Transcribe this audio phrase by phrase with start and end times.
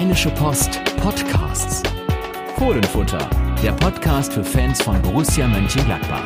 [0.00, 1.82] Rheinische Post Podcasts.
[2.56, 3.18] Fohlenfutter,
[3.62, 6.24] der Podcast für Fans von Borussia Mönchengladbach.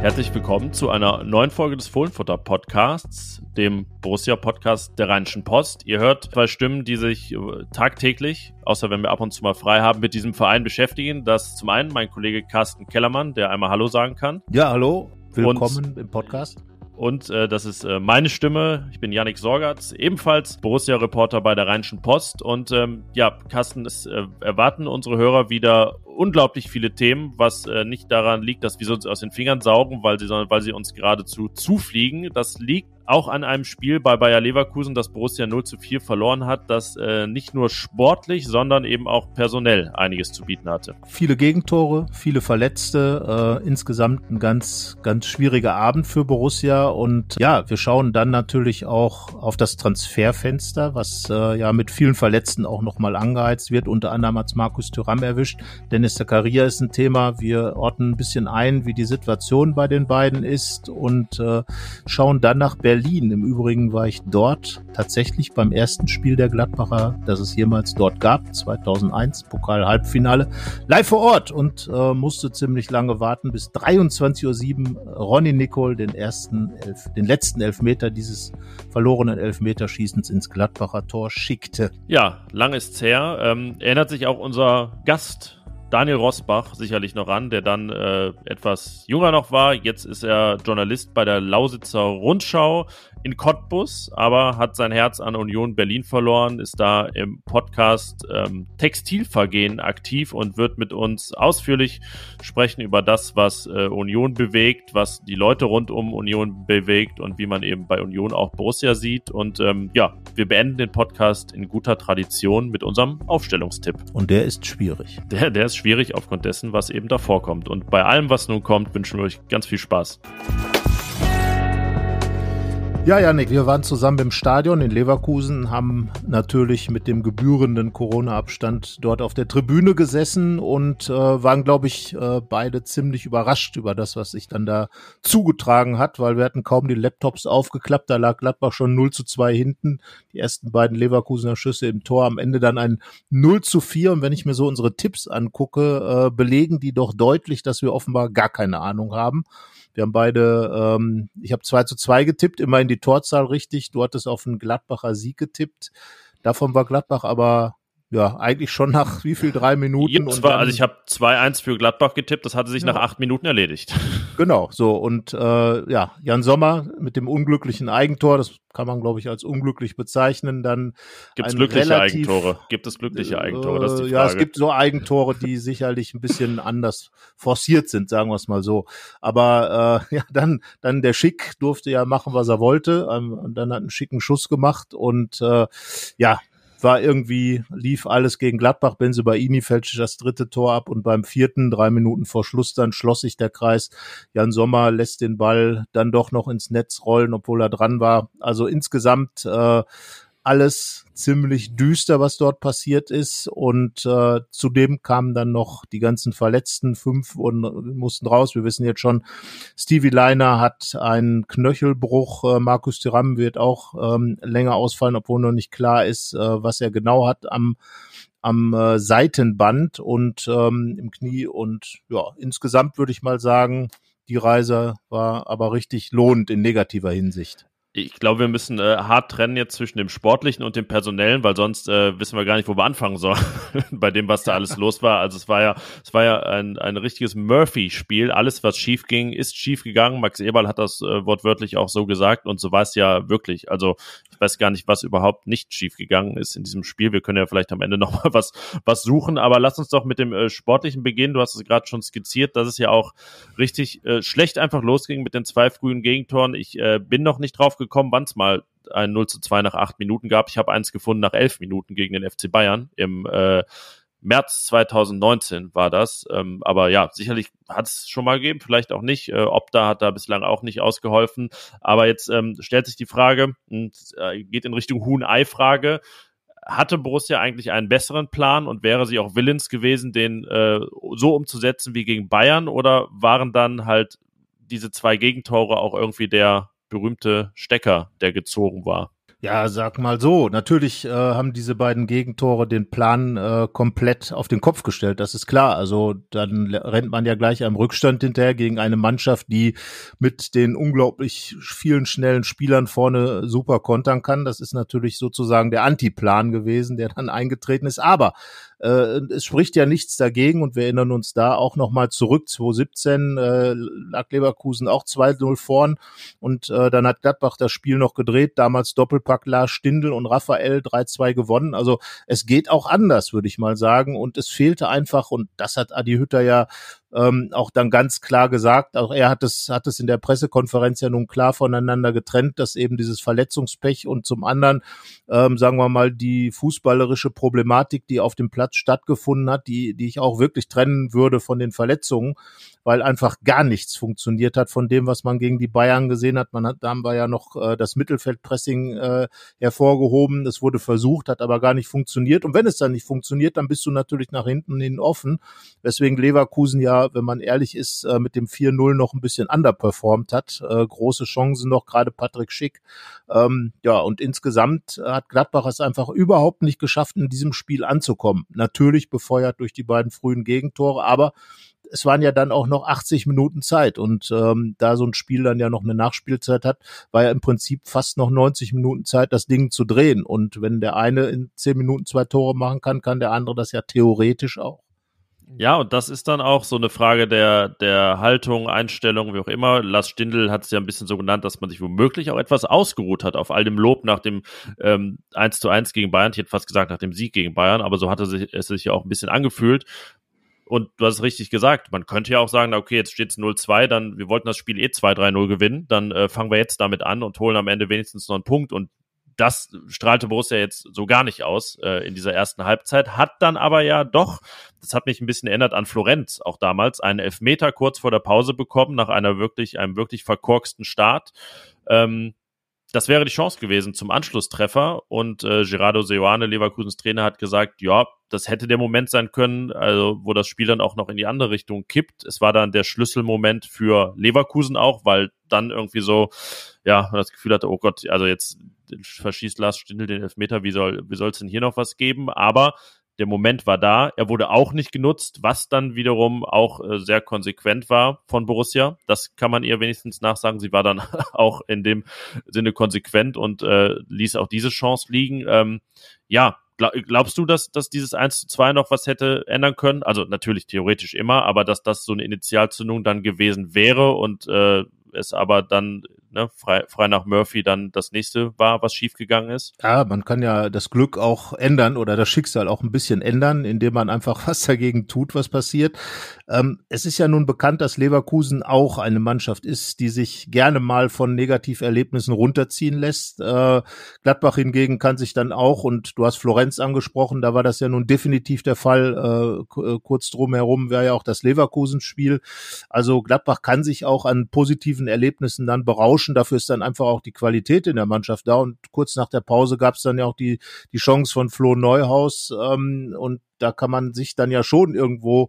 [0.00, 5.86] Herzlich willkommen zu einer neuen Folge des Fohlenfutter Podcasts, dem Borussia Podcast der Rheinischen Post.
[5.86, 7.38] Ihr hört zwei Stimmen, die sich äh,
[7.72, 11.24] tagtäglich, außer wenn wir ab und zu mal frei haben, mit diesem Verein beschäftigen.
[11.24, 14.42] Das ist zum einen mein Kollege Carsten Kellermann, der einmal Hallo sagen kann.
[14.50, 15.12] Ja, hallo.
[15.34, 16.64] Willkommen und im Podcast.
[16.96, 18.88] Und äh, das ist äh, meine Stimme.
[18.90, 22.40] Ich bin Yannick Sorgatz, ebenfalls Borussia-Reporter bei der Rheinischen Post.
[22.40, 27.84] Und ähm, ja, Carsten, es äh, erwarten unsere Hörer wieder unglaublich viele Themen, was äh,
[27.84, 30.62] nicht daran liegt, dass wir sie uns aus den Fingern saugen, weil sie, sondern weil
[30.62, 32.30] sie uns geradezu zufliegen.
[32.32, 36.46] Das liegt auch an einem Spiel bei Bayer Leverkusen, das Borussia 0 zu 4 verloren
[36.46, 40.96] hat, das äh, nicht nur sportlich, sondern eben auch personell einiges zu bieten hatte.
[41.06, 47.68] Viele Gegentore, viele Verletzte, äh, insgesamt ein ganz, ganz schwieriger Abend für Borussia und ja,
[47.68, 52.82] wir schauen dann natürlich auch auf das Transferfenster, was äh, ja mit vielen Verletzten auch
[52.82, 53.88] nochmal angeheizt wird.
[53.88, 55.60] Unter anderem hat Markus Thüram erwischt.
[55.90, 57.40] Dennis Zakaria ist ein Thema.
[57.40, 61.62] Wir ordnen ein bisschen ein, wie die Situation bei den beiden ist und äh,
[62.06, 63.30] schauen dann nach Berlin Berlin.
[63.30, 68.20] Im Übrigen war ich dort tatsächlich beim ersten Spiel der Gladbacher, das es jemals dort
[68.20, 70.48] gab, 2001, Pokal-Halbfinale,
[70.86, 76.14] live vor Ort und äh, musste ziemlich lange warten, bis 23.07 Uhr Ronny Nicol den
[76.14, 78.52] ersten, Elf, den letzten Elfmeter dieses
[78.90, 81.90] verlorenen Elfmeterschießens ins Gladbacher Tor schickte.
[82.06, 83.38] Ja, lang ist's her.
[83.42, 85.55] Ähm, erinnert sich auch unser Gast
[85.90, 89.72] Daniel Rosbach sicherlich noch an, der dann äh, etwas jünger noch war.
[89.72, 92.86] Jetzt ist er Journalist bei der Lausitzer Rundschau
[93.26, 98.68] in Cottbus, aber hat sein Herz an Union Berlin verloren, ist da im Podcast ähm,
[98.78, 102.00] Textilvergehen aktiv und wird mit uns ausführlich
[102.40, 107.36] sprechen über das, was äh, Union bewegt, was die Leute rund um Union bewegt und
[107.36, 109.32] wie man eben bei Union auch Borussia sieht.
[109.32, 113.96] Und ähm, ja, wir beenden den Podcast in guter Tradition mit unserem Aufstellungstipp.
[114.12, 115.18] Und der ist schwierig.
[115.32, 117.68] Der, der ist schwierig aufgrund dessen, was eben davor kommt.
[117.68, 120.20] Und bei allem, was nun kommt, wünschen wir euch ganz viel Spaß.
[123.06, 128.96] Ja, Janik, wir waren zusammen im Stadion in Leverkusen, haben natürlich mit dem gebührenden Corona-Abstand
[129.00, 133.94] dort auf der Tribüne gesessen und äh, waren, glaube ich, äh, beide ziemlich überrascht über
[133.94, 134.88] das, was sich dann da
[135.22, 139.22] zugetragen hat, weil wir hatten kaum die Laptops aufgeklappt, da lag Gladbach schon 0 zu
[139.22, 140.00] 2 hinten,
[140.32, 143.00] die ersten beiden Leverkusener Schüsse im Tor, am Ende dann ein
[143.30, 147.14] 0 zu 4 und wenn ich mir so unsere Tipps angucke, äh, belegen die doch
[147.14, 149.44] deutlich, dass wir offenbar gar keine Ahnung haben.
[149.96, 153.90] Wir haben beide, ähm, ich habe 2 zu 2 getippt, immer in die Torzahl richtig.
[153.92, 155.90] Du hattest auf einen Gladbacher Sieg getippt.
[156.42, 157.76] Davon war Gladbach aber
[158.08, 160.28] ja, eigentlich schon nach wie viel drei Minuten.
[160.28, 162.92] Ja, zwar, dann, also ich habe 2-1 für Gladbach getippt, das hatte sich ja.
[162.92, 163.94] nach acht Minuten erledigt.
[164.36, 169.18] Genau, so und äh, ja, Jan Sommer mit dem unglücklichen Eigentor, das kann man glaube
[169.18, 170.62] ich als unglücklich bezeichnen.
[170.62, 170.92] Dann
[171.36, 172.58] gibt es glückliche relativ, Eigentore?
[172.68, 173.80] Gibt es glückliche Eigentore?
[173.80, 174.14] Das ist die Frage.
[174.14, 178.46] Ja, es gibt so Eigentore, die sicherlich ein bisschen anders forciert sind, sagen wir es
[178.46, 178.84] mal so.
[179.22, 183.54] Aber äh, ja, dann dann der Schick durfte ja machen, was er wollte, ähm, und
[183.54, 185.66] dann hat einen schicken Schuss gemacht und äh,
[186.18, 186.40] ja,
[186.82, 188.94] war irgendwie, lief alles gegen Gladbach.
[188.94, 193.20] Benzebaini fälschte das dritte Tor ab und beim vierten, drei Minuten vor Schluss dann, schloss
[193.20, 193.90] sich der Kreis.
[194.32, 198.30] Jan Sommer lässt den Ball dann doch noch ins Netz rollen, obwohl er dran war.
[198.40, 199.82] Also insgesamt äh,
[200.46, 203.48] alles ziemlich düster, was dort passiert ist.
[203.48, 208.54] Und äh, zudem kamen dann noch die ganzen Verletzten, fünf und mussten raus.
[208.54, 209.24] Wir wissen jetzt schon,
[209.76, 212.56] Stevie Leiner hat einen Knöchelbruch.
[212.56, 216.80] Äh, Markus Thuram wird auch ähm, länger ausfallen, obwohl noch nicht klar ist, äh, was
[216.80, 217.76] er genau hat am
[218.40, 221.48] am äh, Seitenband und ähm, im Knie.
[221.48, 223.88] Und ja, insgesamt würde ich mal sagen,
[224.28, 229.30] die Reise war aber richtig lohnend in negativer Hinsicht ich glaube, wir müssen äh, hart
[229.30, 232.68] trennen jetzt zwischen dem Sportlichen und dem Personellen, weil sonst äh, wissen wir gar nicht,
[232.68, 233.40] wo wir anfangen sollen
[233.90, 235.20] bei dem, was da alles los war.
[235.20, 235.74] Also es war ja,
[236.04, 238.30] es war ja ein, ein richtiges Murphy-Spiel.
[238.30, 240.20] Alles, was schief ging, ist schief gegangen.
[240.20, 243.70] Max Eberl hat das äh, wortwörtlich auch so gesagt und so war es ja wirklich.
[243.70, 243.96] Also
[244.30, 247.12] ich weiß gar nicht, was überhaupt nicht schief gegangen ist in diesem Spiel.
[247.12, 248.52] Wir können ja vielleicht am Ende nochmal was,
[248.84, 251.32] was suchen, aber lass uns doch mit dem äh, Sportlichen beginnen.
[251.32, 253.14] Du hast es gerade schon skizziert, dass es ja auch
[253.56, 256.54] richtig äh, schlecht einfach losging mit den zwei frühen Gegentoren.
[256.54, 258.62] Ich äh, bin noch nicht drauf gekommen, gekommen, wann es mal
[258.92, 260.48] ein 0 zu 2 nach acht Minuten gab.
[260.48, 263.64] Ich habe eins gefunden nach elf Minuten gegen den FC Bayern im äh,
[264.26, 266.24] März 2019 war das.
[266.32, 269.28] Ähm, aber ja, sicherlich hat es schon mal gegeben, vielleicht auch nicht.
[269.28, 271.50] Äh, Opta hat da bislang auch nicht ausgeholfen.
[271.80, 276.00] Aber jetzt ähm, stellt sich die Frage, und äh, geht in Richtung Huhn-Ei-Frage.
[276.64, 280.80] Hatte Borussia eigentlich einen besseren Plan und wäre sie auch willens gewesen, den äh,
[281.14, 282.66] so umzusetzen wie gegen Bayern?
[282.66, 284.18] Oder waren dann halt
[284.58, 289.12] diese zwei Gegentore auch irgendwie der berühmte Stecker, der gezogen war.
[289.40, 290.48] Ja, sag mal so.
[290.48, 295.20] Natürlich äh, haben diese beiden Gegentore den Plan äh, komplett auf den Kopf gestellt.
[295.20, 295.76] Das ist klar.
[295.76, 299.76] Also dann rennt man ja gleich am Rückstand hinterher gegen eine Mannschaft, die
[300.18, 304.46] mit den unglaublich vielen schnellen Spielern vorne super kontern kann.
[304.46, 307.98] Das ist natürlich sozusagen der Antiplan gewesen, der dann eingetreten ist.
[307.98, 308.32] Aber
[308.78, 312.48] äh, es spricht ja nichts dagegen und wir erinnern uns da auch nochmal zurück.
[312.48, 315.98] 2017 äh, lag Leverkusen auch 2-0 vorn
[316.40, 318.52] und äh, dann hat Gladbach das Spiel noch gedreht.
[318.56, 321.74] Damals Doppelpack Lars Stindl und Raphael 3-2 gewonnen.
[321.74, 324.16] Also es geht auch anders, würde ich mal sagen.
[324.16, 326.66] Und es fehlte einfach, und das hat Adi Hütter ja
[327.16, 331.00] ähm, auch dann ganz klar gesagt, auch er hat es, hat es in der Pressekonferenz
[331.00, 334.82] ja nun klar voneinander getrennt, dass eben dieses Verletzungspech und zum anderen,
[335.28, 340.06] ähm, sagen wir mal, die fußballerische Problematik, die auf dem Platz stattgefunden hat, die, die
[340.06, 342.34] ich auch wirklich trennen würde von den Verletzungen,
[342.86, 346.52] weil einfach gar nichts funktioniert hat von dem, was man gegen die Bayern gesehen hat.
[346.52, 349.26] Man hat, da haben wir ja noch äh, das Mittelfeldpressing äh,
[349.58, 350.44] hervorgehoben.
[350.44, 352.44] Das wurde versucht, hat aber gar nicht funktioniert.
[352.44, 355.40] Und wenn es dann nicht funktioniert, dann bist du natürlich nach hinten hin offen.
[355.82, 360.32] Weswegen Leverkusen ja, wenn man ehrlich ist, äh, mit dem 4-0 noch ein bisschen underperformt
[360.32, 360.62] hat.
[360.62, 362.82] Äh, große Chancen noch, gerade Patrick Schick.
[363.28, 368.46] Ähm, ja, und insgesamt hat Gladbach es einfach überhaupt nicht geschafft, in diesem Spiel anzukommen.
[368.50, 371.32] Natürlich befeuert durch die beiden frühen Gegentore, aber
[371.90, 375.42] es waren ja dann auch noch 80 Minuten Zeit und ähm, da so ein Spiel
[375.42, 376.78] dann ja noch eine Nachspielzeit hat,
[377.10, 380.24] war ja im Prinzip fast noch 90 Minuten Zeit, das Ding zu drehen.
[380.24, 383.72] Und wenn der eine in 10 Minuten zwei Tore machen kann, kann der andere das
[383.72, 384.86] ja theoretisch auch.
[385.58, 389.46] Ja, und das ist dann auch so eine Frage der, der Haltung, Einstellung, wie auch
[389.46, 389.80] immer.
[389.80, 392.64] Lars Stindl hat es ja ein bisschen so genannt, dass man sich womöglich auch etwas
[392.64, 394.42] ausgeruht hat auf all dem Lob nach dem
[394.80, 396.32] ähm, 1 zu 1 gegen Bayern.
[396.32, 398.92] Ich hätte fast gesagt nach dem Sieg gegen Bayern, aber so hatte es sich ja
[398.92, 399.84] auch ein bisschen angefühlt.
[400.68, 403.86] Und du hast richtig gesagt, man könnte ja auch sagen, okay, jetzt steht es 0-2,
[403.86, 407.22] dann, wir wollten das Spiel eh 2-3-0 gewinnen, dann äh, fangen wir jetzt damit an
[407.22, 408.72] und holen am Ende wenigstens noch einen Punkt.
[408.72, 408.90] Und
[409.36, 413.56] das strahlte Borussia jetzt so gar nicht aus äh, in dieser ersten Halbzeit, hat dann
[413.56, 414.40] aber ja doch,
[414.80, 418.18] das hat mich ein bisschen erinnert an Florenz, auch damals, einen Elfmeter kurz vor der
[418.18, 421.32] Pause bekommen, nach einer wirklich, einem wirklich verkorksten Start.
[421.88, 422.34] Ähm,
[422.96, 427.82] das wäre die Chance gewesen zum Anschlusstreffer und äh, Gerardo Seoane, Leverkusens Trainer, hat gesagt,
[427.82, 431.18] ja, das hätte der Moment sein können, also wo das Spiel dann auch noch in
[431.18, 432.24] die andere Richtung kippt.
[432.24, 436.30] Es war dann der Schlüsselmoment für Leverkusen auch, weil dann irgendwie so,
[436.86, 438.58] ja, man das Gefühl hatte, oh Gott, also jetzt
[439.02, 442.30] verschießt Lars Stindl den Elfmeter, wie soll wie soll es denn hier noch was geben?
[442.30, 442.76] Aber
[443.18, 444.12] der Moment war da.
[444.16, 448.98] Er wurde auch nicht genutzt, was dann wiederum auch äh, sehr konsequent war von Borussia.
[449.06, 450.60] Das kann man ihr wenigstens nachsagen.
[450.60, 451.00] Sie war dann
[451.32, 452.04] auch in dem
[452.46, 455.44] Sinne konsequent und äh, ließ auch diese Chance liegen.
[455.48, 455.80] Ähm,
[456.28, 460.02] ja, glaub, glaubst du, dass, dass dieses 1 zu 2 noch was hätte ändern können?
[460.02, 464.84] Also natürlich theoretisch immer, aber dass das so eine Initialzündung dann gewesen wäre und äh,
[465.12, 466.02] es aber dann
[466.36, 469.74] ne, frei, frei nach Murphy dann das nächste war, was schiefgegangen ist.
[469.82, 473.64] Ja, man kann ja das Glück auch ändern oder das Schicksal auch ein bisschen ändern,
[473.64, 475.98] indem man einfach was dagegen tut, was passiert.
[476.48, 480.78] Ähm, es ist ja nun bekannt, dass Leverkusen auch eine Mannschaft ist, die sich gerne
[480.78, 483.40] mal von Negativerlebnissen runterziehen lässt.
[483.40, 483.82] Äh,
[484.22, 487.88] Gladbach hingegen kann sich dann auch, und du hast Florenz angesprochen, da war das ja
[487.88, 492.40] nun definitiv der Fall, äh, äh kurz drumherum wäre ja auch das Leverkusen-Spiel.
[492.90, 496.34] Also Gladbach kann sich auch an positiven Erlebnissen dann berauschen pushen.
[496.34, 498.56] Dafür ist dann einfach auch die Qualität in der Mannschaft da.
[498.56, 500.58] Und kurz nach der Pause gab es dann ja auch die,
[500.92, 502.50] die Chance von Flo Neuhaus.
[502.50, 505.48] Ähm, und da kann man sich dann ja schon irgendwo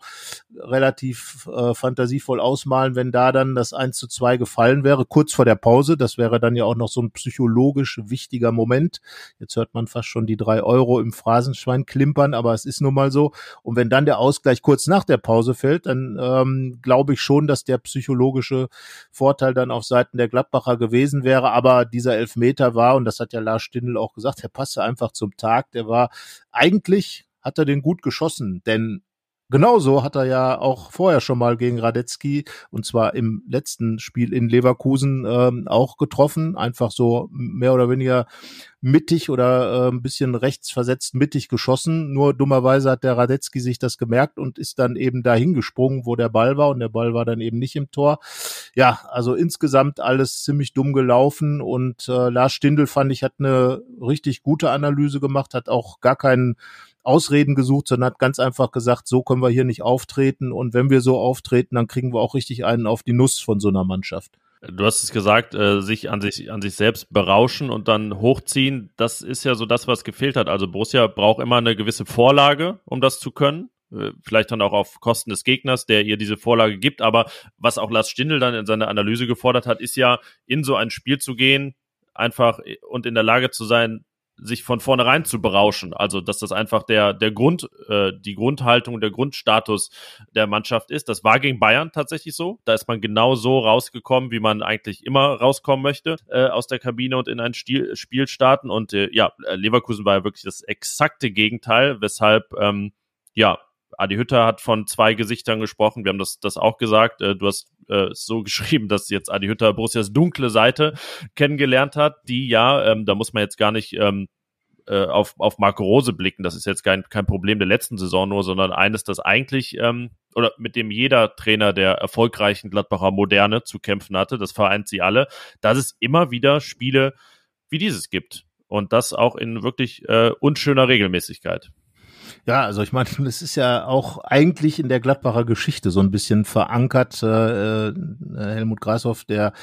[0.56, 5.46] relativ äh, fantasievoll ausmalen, wenn da dann das 1 zu 2 gefallen wäre, kurz vor
[5.46, 5.98] der Pause.
[5.98, 9.00] Das wäre dann ja auch noch so ein psychologisch wichtiger Moment.
[9.40, 12.94] Jetzt hört man fast schon die drei Euro im Phrasenschwein klimpern, aber es ist nun
[12.94, 13.32] mal so.
[13.64, 17.48] Und wenn dann der Ausgleich kurz nach der Pause fällt, dann ähm, glaube ich schon,
[17.48, 18.68] dass der psychologische
[19.12, 21.52] Vorteil dann auf Seiten der Gladbacher gewesen wäre.
[21.52, 25.12] Aber dieser Elfmeter war, und das hat ja Lars Stindl auch gesagt, der passte einfach
[25.12, 25.72] zum Tag.
[25.72, 26.10] Der war
[26.52, 29.04] eigentlich hat er den gut geschossen, denn
[29.50, 34.34] Genauso hat er ja auch vorher schon mal gegen Radetzky und zwar im letzten Spiel
[34.34, 38.26] in Leverkusen ähm, auch getroffen, einfach so mehr oder weniger
[38.82, 42.12] mittig oder äh, ein bisschen rechts versetzt mittig geschossen.
[42.12, 46.18] Nur dummerweise hat der Radetzky sich das gemerkt und ist dann eben dahin gesprungen, wo
[46.18, 48.20] der Ball war und der Ball war dann eben nicht im Tor.
[48.76, 53.82] Ja, also insgesamt alles ziemlich dumm gelaufen und äh, Lars Stindl fand ich hat eine
[54.02, 56.58] richtig gute Analyse gemacht, hat auch gar keinen
[57.08, 60.90] Ausreden gesucht, sondern hat ganz einfach gesagt, so können wir hier nicht auftreten und wenn
[60.90, 63.84] wir so auftreten, dann kriegen wir auch richtig einen auf die Nuss von so einer
[63.84, 64.38] Mannschaft.
[64.62, 68.92] Du hast es gesagt, äh, sich an sich an sich selbst berauschen und dann hochziehen,
[68.98, 70.50] das ist ja so das, was gefehlt hat.
[70.50, 73.70] Also Borussia braucht immer eine gewisse Vorlage, um das zu können.
[73.92, 77.02] Äh, vielleicht dann auch auf Kosten des Gegners, der ihr diese Vorlage gibt.
[77.02, 80.76] Aber was auch Lars Stindl dann in seiner Analyse gefordert hat, ist ja, in so
[80.76, 81.76] ein Spiel zu gehen,
[82.14, 82.60] einfach
[82.90, 84.06] und in der Lage zu sein,
[84.38, 85.94] sich von vornherein zu berauschen.
[85.94, 89.90] Also, dass das einfach der, der Grund, äh, die Grundhaltung, der Grundstatus
[90.36, 91.10] der Mannschaft ist.
[91.10, 92.60] Das war gegen Bayern tatsächlich so.
[92.66, 96.80] Da ist man genau so rausgekommen, wie man eigentlich immer rauskommen möchte, äh, aus der
[96.80, 98.70] Kabine und in ein Stil, Spiel starten.
[98.70, 102.94] Und äh, ja, Leverkusen war ja wirklich das exakte Gegenteil, weshalb, ähm,
[103.34, 103.60] ja,
[103.98, 106.04] Adi Hütter hat von zwei Gesichtern gesprochen.
[106.04, 107.22] Wir haben das, das auch gesagt.
[107.22, 110.94] Äh, du hast äh, so geschrieben, dass jetzt Adi Hütter Borussias dunkle Seite
[111.36, 114.28] kennengelernt hat, die ja, ähm, da muss man jetzt gar nicht ähm,
[114.88, 116.44] äh, auf, auf Marco Rose blicken.
[116.44, 120.12] Das ist jetzt kein, kein Problem der letzten Saison nur, sondern eines, das eigentlich ähm,
[120.34, 124.38] oder mit dem jeder Trainer der erfolgreichen Gladbacher Moderne zu kämpfen hatte.
[124.38, 125.28] Das vereint sie alle,
[125.62, 127.16] dass es immer wieder Spiele
[127.70, 128.46] wie dieses gibt.
[128.68, 131.72] Und das auch in wirklich äh, unschöner Regelmäßigkeit.
[132.46, 136.12] Ja, also ich meine, es ist ja auch eigentlich in der Gladbacher Geschichte so ein
[136.12, 137.22] bisschen verankert.
[137.24, 137.94] Äh, äh,
[138.38, 139.54] Helmut Greishoff, der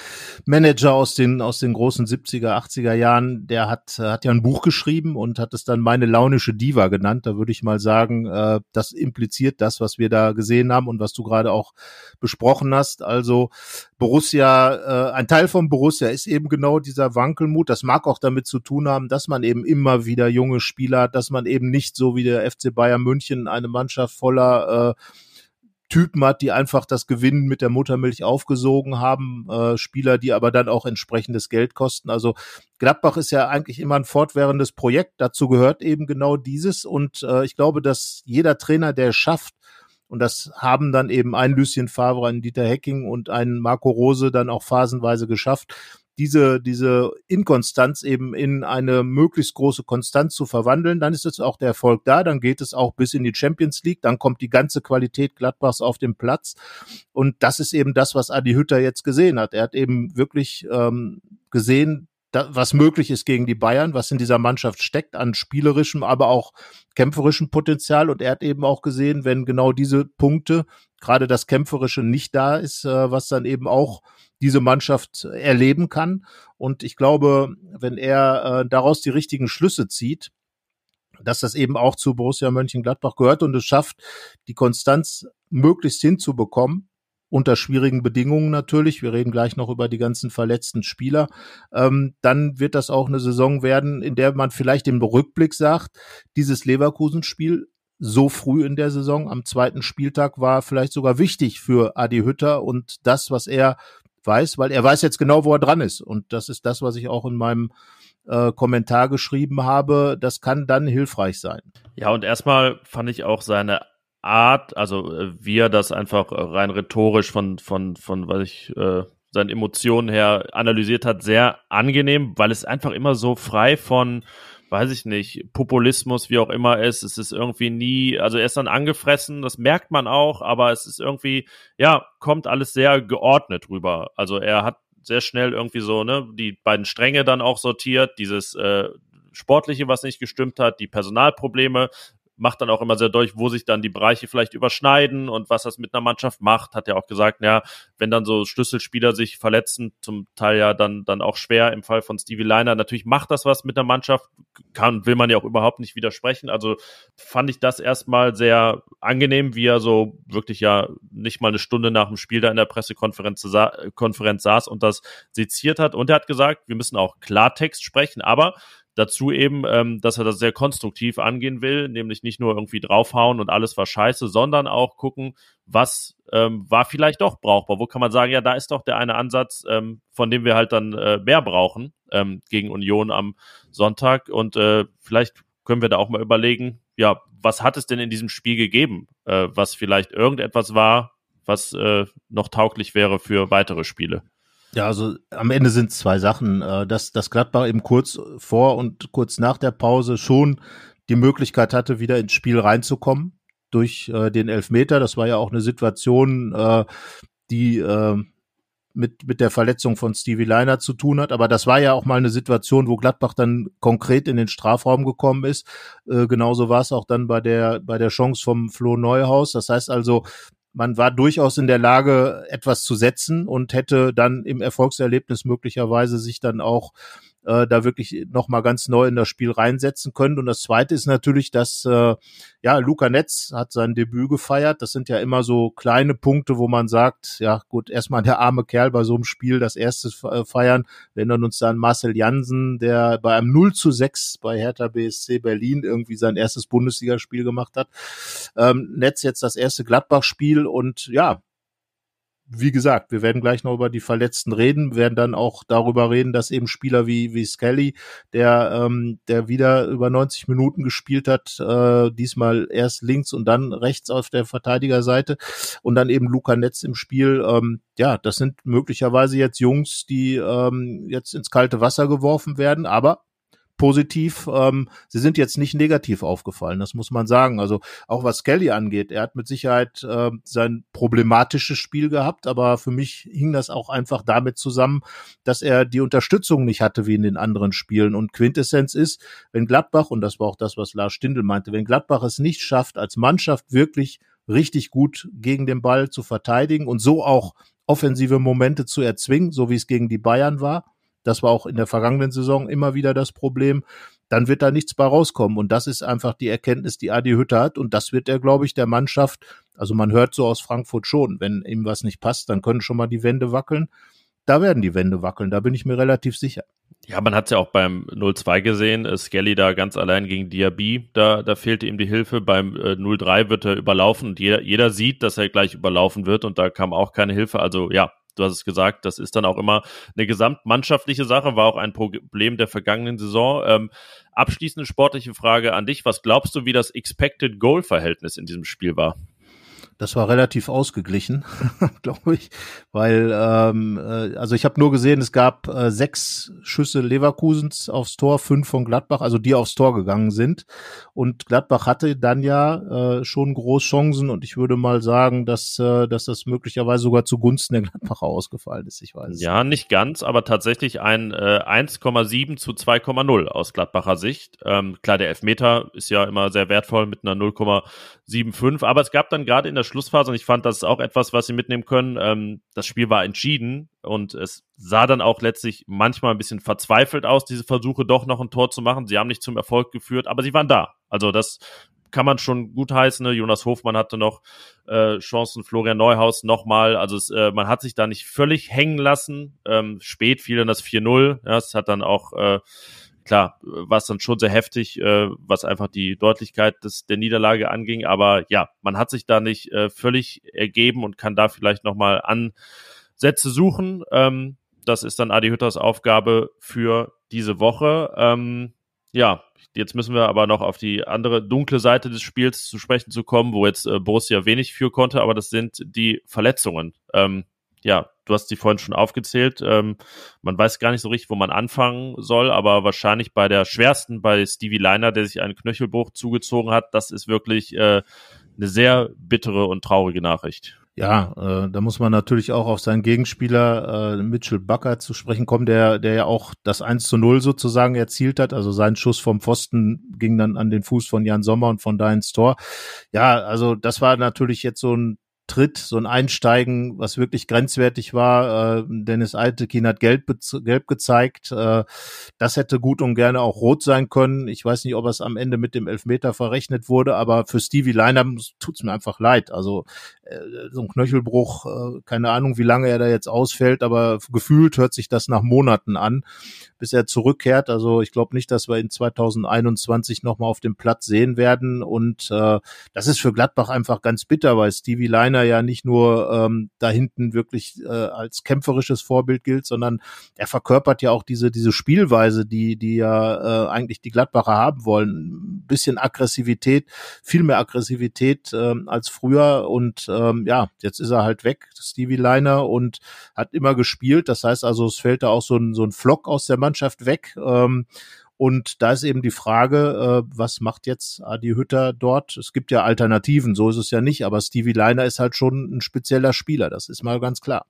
[0.45, 4.63] Manager aus den aus den großen 70er, 80er Jahren, der hat hat ja ein Buch
[4.63, 7.27] geschrieben und hat es dann meine launische Diva genannt.
[7.27, 11.01] Da würde ich mal sagen, äh, das impliziert das, was wir da gesehen haben und
[11.01, 11.73] was du gerade auch
[12.21, 13.03] besprochen hast.
[13.03, 13.51] Also
[14.05, 17.71] Borussia, äh, ein Teil von Borussia ist eben genau dieser Wankelmut.
[17.71, 21.15] Das mag auch damit zu tun haben, dass man eben immer wieder junge Spieler hat,
[21.15, 25.03] dass man eben nicht so wie der FC Bayern München eine Mannschaft voller äh,
[25.89, 30.51] Typen hat, die einfach das Gewinnen mit der Muttermilch aufgesogen haben, äh, Spieler, die aber
[30.51, 32.11] dann auch entsprechendes Geld kosten.
[32.11, 32.35] Also
[32.79, 35.15] Gladbach ist ja eigentlich immer ein fortwährendes Projekt.
[35.17, 36.85] Dazu gehört eben genau dieses.
[36.85, 39.55] Und äh, ich glaube, dass jeder Trainer, der es schafft,
[40.15, 44.31] und das haben dann eben ein Lucien Favre, ein Dieter Hecking und ein Marco Rose
[44.31, 45.75] dann auch phasenweise geschafft,
[46.19, 51.57] diese, diese Inkonstanz eben in eine möglichst große Konstanz zu verwandeln, dann ist jetzt auch
[51.57, 54.51] der Erfolg da, dann geht es auch bis in die Champions League, dann kommt die
[54.51, 56.55] ganze Qualität Gladbachs auf den Platz.
[57.13, 59.53] Und das ist eben das, was Adi Hütter jetzt gesehen hat.
[59.53, 64.19] Er hat eben wirklich ähm, gesehen, da, was möglich ist gegen die Bayern, was in
[64.19, 66.53] dieser Mannschaft steckt an spielerischem, aber auch
[66.97, 68.11] kämpferischem Potenzial.
[68.11, 70.67] Und er hat eben auch gesehen, wenn genau diese Punkte,
[71.01, 74.03] gerade das Kämpferische nicht da ist, äh, was dann eben auch
[74.41, 76.27] diese Mannschaft erleben kann.
[76.57, 80.33] Und ich glaube, wenn er äh, daraus die richtigen Schlüsse zieht,
[81.23, 84.03] dass das eben auch zu Borussia Mönchengladbach gehört und es schafft,
[84.49, 86.89] die Konstanz möglichst hinzubekommen,
[87.35, 89.03] unter schwierigen Bedingungen natürlich.
[89.03, 91.27] Wir reden gleich noch über die ganzen verletzten Spieler.
[91.73, 95.99] Ähm, dann wird das auch eine Saison werden, in der man vielleicht im Rückblick sagt,
[96.37, 97.67] dieses Leverkusen-Spiel
[97.99, 102.63] so früh in der Saison am zweiten Spieltag war vielleicht sogar wichtig für Adi Hütter
[102.63, 103.79] und das, was er
[104.23, 106.03] weiß, weil er weiß jetzt genau, wo er dran ist.
[106.03, 107.73] Und das ist das, was ich auch in meinem
[108.29, 110.17] äh, Kommentar geschrieben habe.
[110.21, 111.63] Das kann dann hilfreich sein.
[111.97, 113.81] Ja, und erstmal fand ich auch seine
[114.25, 119.03] Art, also äh, wie er das einfach rein rhetorisch von, von, von, was ich, äh,
[119.31, 124.25] seinen Emotionen her analysiert hat, sehr angenehm, weil es einfach immer so frei von,
[124.71, 127.03] weiß ich nicht, Populismus, wie auch immer ist.
[127.03, 130.87] Es ist irgendwie nie, also er ist dann angefressen, das merkt man auch, aber es
[130.87, 134.13] ist irgendwie, ja, kommt alles sehr geordnet rüber.
[134.17, 138.55] Also er hat sehr schnell irgendwie so, ne, die beiden Stränge dann auch sortiert, dieses
[138.55, 138.89] äh,
[139.33, 141.91] Sportliche, was nicht gestimmt hat, die Personalprobleme,
[142.37, 145.63] macht dann auch immer sehr deutlich, wo sich dann die Bereiche vielleicht überschneiden und was
[145.63, 146.75] das mit einer Mannschaft macht.
[146.75, 147.63] Hat ja auch gesagt, ja,
[147.99, 152.03] wenn dann so Schlüsselspieler sich verletzen, zum Teil ja dann, dann auch schwer im Fall
[152.03, 152.75] von Stevie Liner.
[152.75, 154.29] Natürlich macht das was mit der Mannschaft,
[154.73, 156.51] kann, will man ja auch überhaupt nicht widersprechen.
[156.51, 156.77] Also
[157.17, 161.91] fand ich das erstmal sehr angenehm, wie er so wirklich ja nicht mal eine Stunde
[161.91, 165.95] nach dem Spiel da in der Pressekonferenz sa Konferenz saß und das seziert hat.
[165.95, 168.55] Und er hat gesagt, wir müssen auch Klartext sprechen, aber
[168.97, 173.41] Dazu eben, ähm, dass er das sehr konstruktiv angehen will, nämlich nicht nur irgendwie draufhauen
[173.41, 175.35] und alles war scheiße, sondern auch gucken,
[175.67, 177.79] was ähm, war vielleicht doch brauchbar.
[177.79, 180.55] Wo kann man sagen, ja, da ist doch der eine Ansatz, ähm, von dem wir
[180.55, 183.35] halt dann äh, mehr brauchen ähm, gegen Union am
[183.71, 184.29] Sonntag.
[184.29, 188.11] Und äh, vielleicht können wir da auch mal überlegen, ja, was hat es denn in
[188.11, 191.13] diesem Spiel gegeben, äh, was vielleicht irgendetwas war,
[191.45, 194.23] was äh, noch tauglich wäre für weitere Spiele.
[194.75, 199.13] Ja, also am Ende sind zwei Sachen, äh, dass, dass Gladbach eben kurz vor und
[199.13, 200.61] kurz nach der Pause schon
[201.09, 203.39] die Möglichkeit hatte, wieder ins Spiel reinzukommen
[203.71, 205.01] durch äh, den Elfmeter.
[205.01, 206.85] Das war ja auch eine Situation, äh,
[207.51, 208.17] die äh,
[208.95, 211.33] mit, mit der Verletzung von Stevie Leiner zu tun hat.
[211.33, 215.05] Aber das war ja auch mal eine Situation, wo Gladbach dann konkret in den Strafraum
[215.05, 215.67] gekommen ist.
[216.09, 219.53] Äh, genauso war es auch dann bei der, bei der Chance vom Flo Neuhaus.
[219.53, 220.25] Das heißt also,
[220.75, 226.19] man war durchaus in der Lage, etwas zu setzen und hätte dann im Erfolgserlebnis möglicherweise
[226.19, 226.93] sich dann auch
[227.45, 230.39] äh, da wirklich nochmal ganz neu in das Spiel reinsetzen können.
[230.39, 232.15] Und das Zweite ist natürlich, dass äh,
[232.63, 234.83] ja Luca Netz hat sein Debüt gefeiert.
[234.83, 238.65] Das sind ja immer so kleine Punkte, wo man sagt, ja gut, erstmal der arme
[238.65, 240.85] Kerl bei so einem Spiel das erste äh, feiern.
[241.15, 245.39] Wir erinnern uns dann Marcel Jansen, der bei einem 0 zu 6 bei Hertha BSC
[245.39, 247.89] Berlin irgendwie sein erstes Bundesligaspiel gemacht hat.
[248.57, 251.43] Ähm, Netz jetzt das erste Gladbach-Spiel und ja,
[252.57, 256.33] wie gesagt, wir werden gleich noch über die Verletzten reden, werden dann auch darüber reden,
[256.33, 257.95] dass eben Spieler wie, wie Skelly,
[258.33, 263.73] der, ähm, der wieder über 90 Minuten gespielt hat, äh, diesmal erst links und dann
[263.73, 265.37] rechts auf der Verteidigerseite
[265.83, 270.37] und dann eben Luca Netz im Spiel, ähm, ja, das sind möglicherweise jetzt Jungs, die
[270.37, 273.23] ähm, jetzt ins kalte Wasser geworfen werden, aber
[273.77, 274.49] positiv.
[274.53, 277.61] Ähm, sie sind jetzt nicht negativ aufgefallen, das muss man sagen.
[277.61, 282.79] Also auch was Kelly angeht, er hat mit Sicherheit äh, sein problematisches Spiel gehabt, aber
[282.79, 285.01] für mich hing das auch einfach damit zusammen,
[285.43, 288.15] dass er die Unterstützung nicht hatte wie in den anderen Spielen.
[288.15, 291.85] Und Quintessenz ist, wenn Gladbach, und das war auch das, was Lars Stindl meinte, wenn
[291.85, 296.99] Gladbach es nicht schafft, als Mannschaft wirklich richtig gut gegen den Ball zu verteidigen und
[296.99, 297.55] so auch
[297.87, 300.85] offensive Momente zu erzwingen, so wie es gegen die Bayern war,
[301.25, 303.85] das war auch in der vergangenen Saison immer wieder das Problem.
[304.29, 305.59] Dann wird da nichts bei rauskommen.
[305.59, 307.79] Und das ist einfach die Erkenntnis, die Adi Hütte hat.
[307.79, 309.45] Und das wird er, glaube ich, der Mannschaft,
[309.77, 312.97] also man hört so aus Frankfurt schon, wenn ihm was nicht passt, dann können schon
[312.97, 313.89] mal die Wände wackeln.
[314.47, 316.65] Da werden die Wände wackeln, da bin ich mir relativ sicher.
[317.07, 320.49] Ja, man hat es ja auch beim 0-2 gesehen, äh, Skelly da ganz allein gegen
[320.49, 322.41] Diaby, da, da fehlte ihm die Hilfe.
[322.41, 326.45] Beim äh, 0-3 wird er überlaufen und jeder, jeder sieht, dass er gleich überlaufen wird
[326.45, 327.61] und da kam auch keine Hilfe.
[327.61, 329.83] Also ja, du hast es gesagt, das ist dann auch immer
[330.17, 333.63] eine gesamtmannschaftliche Sache, war auch ein Problem der vergangenen Saison.
[333.67, 333.91] Ähm,
[334.33, 336.05] abschließende sportliche Frage an dich.
[336.05, 339.17] Was glaubst du, wie das Expected Goal Verhältnis in diesem Spiel war?
[339.99, 341.45] Das war relativ ausgeglichen,
[342.03, 342.51] glaube ich,
[342.93, 348.17] weil ähm, äh, also ich habe nur gesehen, es gab äh, sechs Schüsse Leverkusens aufs
[348.17, 350.67] Tor, fünf von Gladbach, also die aufs Tor gegangen sind.
[351.13, 355.79] Und Gladbach hatte dann ja äh, schon groß Chancen und ich würde mal sagen, dass,
[355.79, 359.01] äh, dass das möglicherweise sogar zugunsten der Gladbacher ausgefallen ist.
[359.03, 359.41] Ich weiß.
[359.41, 364.59] Ja, nicht ganz, aber tatsächlich ein äh, 1,7 zu 2,0 aus Gladbacher Sicht.
[364.65, 369.31] Ähm, klar, der Elfmeter ist ja immer sehr wertvoll mit einer 0,75, aber es gab
[369.31, 371.85] dann gerade in der Schlussphase und ich fand, das ist auch etwas, was sie mitnehmen
[371.85, 372.19] können.
[372.21, 377.27] Ähm, das Spiel war entschieden und es sah dann auch letztlich manchmal ein bisschen verzweifelt
[377.27, 379.07] aus, diese Versuche doch noch ein Tor zu machen.
[379.07, 380.95] Sie haben nicht zum Erfolg geführt, aber sie waren da.
[381.09, 381.59] Also das
[382.15, 383.25] kann man schon gut heißen.
[383.25, 383.33] Ne?
[383.33, 384.41] Jonas Hofmann hatte noch
[384.87, 386.97] äh, Chancen, Florian Neuhaus nochmal.
[386.97, 389.59] Also es, äh, man hat sich da nicht völlig hängen lassen.
[389.67, 391.41] Ähm, spät fiel dann das 4-0.
[391.45, 392.61] Ja, es hat dann auch äh,
[393.25, 397.71] klar, war es dann schon sehr heftig, äh, was einfach die Deutlichkeit des, der Niederlage
[397.71, 398.05] anging.
[398.05, 402.23] Aber ja, man hat sich da nicht äh, völlig ergeben und kann da vielleicht nochmal
[402.23, 404.05] Ansätze suchen.
[404.13, 408.13] Ähm, das ist dann Adi Hütters Aufgabe für diese Woche.
[408.17, 408.75] Ähm,
[409.13, 413.11] ja, jetzt müssen wir aber noch auf die andere dunkle Seite des Spiels zu sprechen
[413.11, 416.95] zu kommen, wo jetzt äh, Borussia wenig für konnte, aber das sind die Verletzungen.
[417.13, 417.45] Ähm,
[417.83, 419.61] ja, du hast die vorhin schon aufgezählt.
[419.65, 419.97] Ähm,
[420.43, 424.23] man weiß gar nicht so richtig, wo man anfangen soll, aber wahrscheinlich bei der schwersten,
[424.23, 428.03] bei Stevie Liner, der sich einen Knöchelbruch zugezogen hat, das ist wirklich äh,
[428.57, 430.79] eine sehr bittere und traurige Nachricht.
[430.97, 435.45] Ja, äh, da muss man natürlich auch auf seinen Gegenspieler äh, Mitchell Bucker zu sprechen
[435.45, 438.53] kommen, der, der ja auch das 1 zu 0 sozusagen erzielt hat.
[438.53, 441.99] Also sein Schuss vom Pfosten ging dann an den Fuß von Jan Sommer und von
[441.99, 442.55] da ins Tor.
[443.13, 448.15] Ja, also das war natürlich jetzt so ein Tritt, so ein Einsteigen, was wirklich grenzwertig
[448.15, 448.79] war.
[448.79, 450.25] Äh, Dennis Altekin hat gelb,
[450.65, 451.53] gelb gezeigt.
[451.53, 451.85] Äh,
[452.39, 454.49] das hätte gut und gerne auch rot sein können.
[454.49, 457.93] Ich weiß nicht, ob es am Ende mit dem Elfmeter verrechnet wurde, aber für Stevie
[457.93, 458.25] Liner
[458.59, 459.51] tut's mir einfach leid.
[459.53, 459.85] Also
[460.73, 464.95] so ein Knöchelbruch, äh, keine Ahnung, wie lange er da jetzt ausfällt, aber gefühlt hört
[464.95, 466.25] sich das nach Monaten an,
[466.79, 467.69] bis er zurückkehrt.
[467.69, 471.83] Also ich glaube nicht, dass wir ihn 2021 nochmal auf dem Platz sehen werden.
[471.83, 472.61] Und äh,
[472.95, 476.71] das ist für Gladbach einfach ganz bitter, weil Stevie Liner Trainer ja nicht nur ähm,
[476.79, 480.01] da hinten wirklich äh, als kämpferisches Vorbild gilt, sondern
[480.37, 484.85] er verkörpert ja auch diese diese Spielweise, die die ja äh, eigentlich die Gladbacher haben
[484.85, 485.11] wollen.
[485.11, 486.87] Ein bisschen Aggressivität,
[487.23, 492.17] viel mehr Aggressivität ähm, als früher und ähm, ja, jetzt ist er halt weg, Stevie
[492.17, 492.99] Liner und
[493.35, 494.29] hat immer gespielt.
[494.29, 497.05] Das heißt also, es fällt da auch so ein so ein Flock aus der Mannschaft
[497.07, 497.35] weg.
[497.37, 497.87] Ähm,
[498.37, 502.37] und da ist eben die Frage, äh, was macht jetzt Adi Hütter dort?
[502.37, 505.77] Es gibt ja Alternativen, so ist es ja nicht, aber Stevie Liner ist halt schon
[505.77, 507.67] ein spezieller Spieler, das ist mal ganz klar.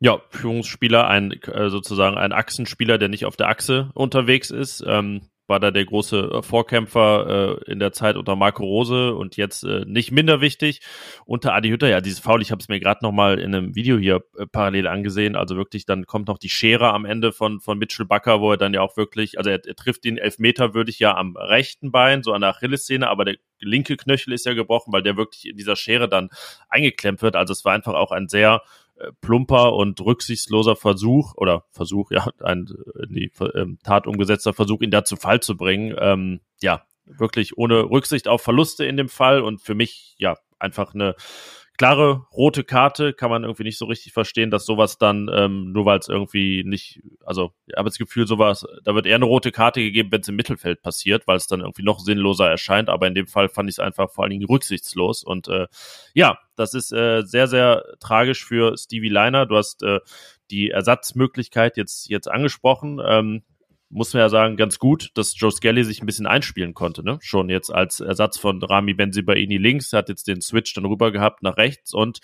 [0.00, 4.82] Ja, Führungsspieler, ein äh, sozusagen ein Achsenspieler, der nicht auf der Achse unterwegs ist.
[4.86, 9.36] Ähm, war da der große äh, Vorkämpfer äh, in der Zeit unter Marco Rose und
[9.36, 10.80] jetzt äh, nicht minder wichtig.
[11.24, 13.96] Unter Adi Hütter, ja, dieses Foul, ich habe es mir gerade nochmal in einem Video
[13.98, 15.36] hier äh, parallel angesehen.
[15.36, 18.58] Also wirklich, dann kommt noch die Schere am Ende von, von Mitchell Bakker, wo er
[18.58, 21.90] dann ja auch wirklich, also er, er trifft ihn Elfmeter, würde ich ja am rechten
[21.90, 25.48] Bein, so an der Achillessehne, aber der linke Knöchel ist ja gebrochen, weil der wirklich
[25.48, 26.28] in dieser Schere dann
[26.68, 27.36] eingeklemmt wird.
[27.36, 28.62] Also es war einfach auch ein sehr
[29.20, 32.66] plumper und rücksichtsloser Versuch oder Versuch, ja, ein
[33.08, 35.94] in die ähm, Tat umgesetzter Versuch, ihn da zu Fall zu bringen.
[35.98, 40.94] Ähm, ja, wirklich ohne Rücksicht auf Verluste in dem Fall und für mich, ja, einfach
[40.94, 41.14] eine
[41.78, 45.86] klare rote Karte kann man irgendwie nicht so richtig verstehen, dass sowas dann, ähm, nur
[45.86, 49.52] weil es irgendwie nicht, also ich habe das Gefühl, sowas, da wird eher eine rote
[49.52, 53.06] Karte gegeben, wenn es im Mittelfeld passiert, weil es dann irgendwie noch sinnloser erscheint, aber
[53.06, 55.68] in dem Fall fand ich es einfach vor allen Dingen rücksichtslos und äh,
[56.14, 59.46] ja, das ist äh, sehr, sehr tragisch für Stevie Liner.
[59.46, 60.00] Du hast äh,
[60.50, 63.00] die Ersatzmöglichkeit jetzt, jetzt angesprochen.
[63.04, 63.42] Ähm,
[63.90, 67.18] muss man ja sagen, ganz gut, dass Joe Skelly sich ein bisschen einspielen konnte, ne?
[67.20, 71.42] Schon jetzt als Ersatz von Rami Benzibaini links, hat jetzt den Switch dann rüber gehabt
[71.42, 72.20] nach rechts und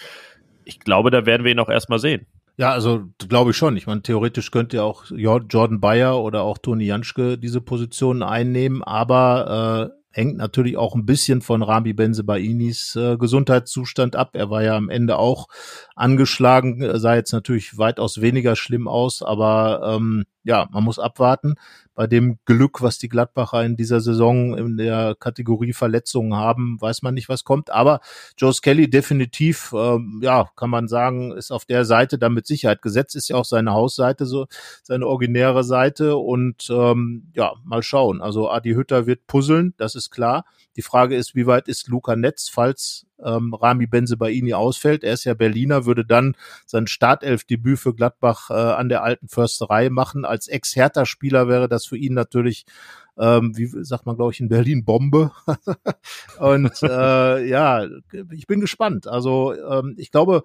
[0.65, 2.27] ich glaube, da werden wir ihn auch erstmal sehen.
[2.57, 3.77] Ja, also glaube ich schon.
[3.77, 8.83] Ich meine, theoretisch könnte ja auch Jordan Bayer oder auch Toni Janschke diese Positionen einnehmen,
[8.85, 14.31] aber äh, hängt natürlich auch ein bisschen von Rami Benzebainis äh, Gesundheitszustand ab.
[14.35, 15.49] Er war ja am Ende auch
[15.97, 21.55] angeschlagen, sah jetzt natürlich weitaus weniger schlimm aus, aber ähm, ja, man muss abwarten.
[21.95, 27.03] Bei dem Glück, was die Gladbacher in dieser Saison in der Kategorie Verletzungen haben, weiß
[27.03, 27.71] man nicht, was kommt.
[27.71, 28.01] Aber
[28.37, 32.83] Joe Skelly definitiv, ähm, ja, kann man sagen, ist auf der Seite dann mit Sicherheit
[32.83, 34.47] gesetzt, ist ja auch seine Hausseite, so
[34.83, 36.17] seine originäre Seite.
[36.17, 38.21] Und ähm, ja, mal schauen.
[38.21, 40.45] Also Adi Hütter wird puzzeln, das ist klar.
[40.77, 45.05] Die Frage ist, wie weit ist Luca Netz, falls ähm, Rami Benzebaini ausfällt.
[45.05, 49.91] Er ist ja Berliner, würde dann sein Startelfdebüt für Gladbach äh, an der alten Försterei
[49.91, 50.25] machen.
[50.25, 52.67] Als Ex-Hertha-Spieler wäre das für ihn natürlich
[53.17, 55.31] ähm, wie sagt man, glaube ich, in Berlin Bombe.
[56.41, 57.87] und äh, ja,
[58.33, 59.07] ich bin gespannt.
[59.07, 60.43] Also ähm, ich glaube,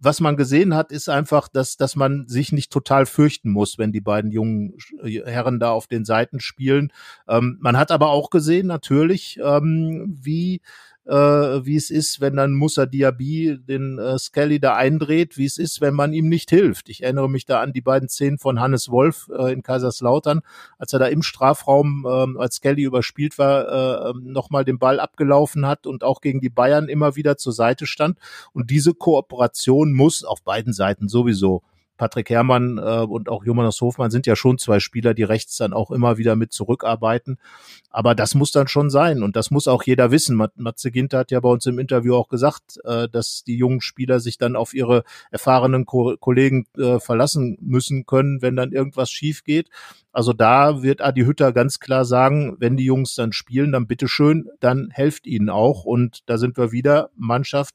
[0.00, 3.92] was man gesehen hat, ist einfach, dass, dass man sich nicht total fürchten muss, wenn
[3.92, 6.90] die beiden jungen Herren da auf den Seiten spielen.
[7.28, 10.62] Ähm, man hat aber auch gesehen, natürlich, ähm, wie
[11.06, 15.58] äh, wie es ist, wenn dann Musa Diaby den äh, Skelly da eindreht, wie es
[15.58, 16.88] ist, wenn man ihm nicht hilft.
[16.88, 20.40] Ich erinnere mich da an die beiden Szenen von Hannes Wolf äh, in Kaiserslautern,
[20.78, 25.66] als er da im Strafraum, äh, als Skelly überspielt war, äh, nochmal den Ball abgelaufen
[25.66, 28.18] hat und auch gegen die Bayern immer wieder zur Seite stand.
[28.52, 31.62] Und diese Kooperation muss auf beiden Seiten sowieso
[32.00, 35.74] Patrick Herrmann äh, und auch Jonas Hofmann sind ja schon zwei Spieler, die rechts dann
[35.74, 37.38] auch immer wieder mit zurückarbeiten.
[37.90, 40.42] Aber das muss dann schon sein und das muss auch jeder wissen.
[40.56, 44.18] Matze Ginter hat ja bei uns im Interview auch gesagt, äh, dass die jungen Spieler
[44.18, 49.44] sich dann auf ihre erfahrenen Ko Kollegen äh, verlassen müssen können, wenn dann irgendwas schief
[49.44, 49.68] geht.
[50.10, 54.48] Also da wird Adi Hütter ganz klar sagen, wenn die Jungs dann spielen, dann bitteschön,
[54.60, 55.84] dann helft ihnen auch.
[55.84, 57.74] Und da sind wir wieder Mannschaft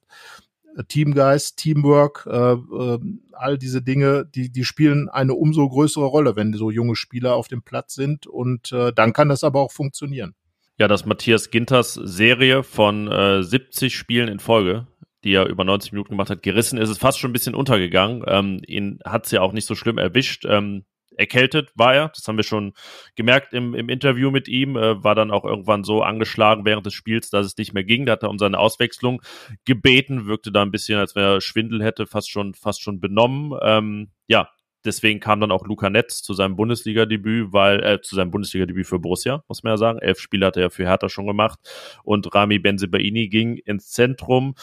[0.84, 3.00] Teamgeist, Teamwork, äh, äh,
[3.34, 7.48] all diese Dinge, die, die spielen eine umso größere Rolle, wenn so junge Spieler auf
[7.48, 8.28] dem Platz sind.
[8.28, 10.36] Und äh, dann kann das aber auch funktionieren.
[10.78, 14.88] Ja, dass Matthias Ginters Serie von äh, 70 Spielen in Folge,
[15.24, 18.24] die er über 90 Minuten gemacht hat, gerissen ist, ist fast schon ein bisschen untergegangen.
[18.28, 20.46] Ähm, ihn hat's ja auch nicht so schlimm erwischt.
[20.46, 20.84] Ähm,
[21.18, 22.10] erkältet war er.
[22.10, 22.74] Das haben wir schon
[23.16, 24.76] gemerkt im, im Interview mit ihm.
[24.76, 28.06] Äh, war dann auch irgendwann so angeschlagen während des Spiels, dass es nicht mehr ging.
[28.06, 29.22] Da hat er um seine Auswechslung
[29.66, 33.58] gebeten, wirkte da ein bisschen, als wenn er Schwindel hätte, fast schon, fast schon benommen.
[33.62, 34.50] Ähm, ja,
[34.86, 39.00] deswegen kam dann auch Luca Netz zu seinem Bundesliga-Debüt, weil, äh, zu seinem Bundesliga-Debüt für
[39.00, 40.00] Borussia, muss man ja sagen.
[40.00, 41.60] Elf Spiele hat er ja für Hertha schon gemacht.
[42.04, 44.56] Und Rami Benzebaini ging ins Zentrum.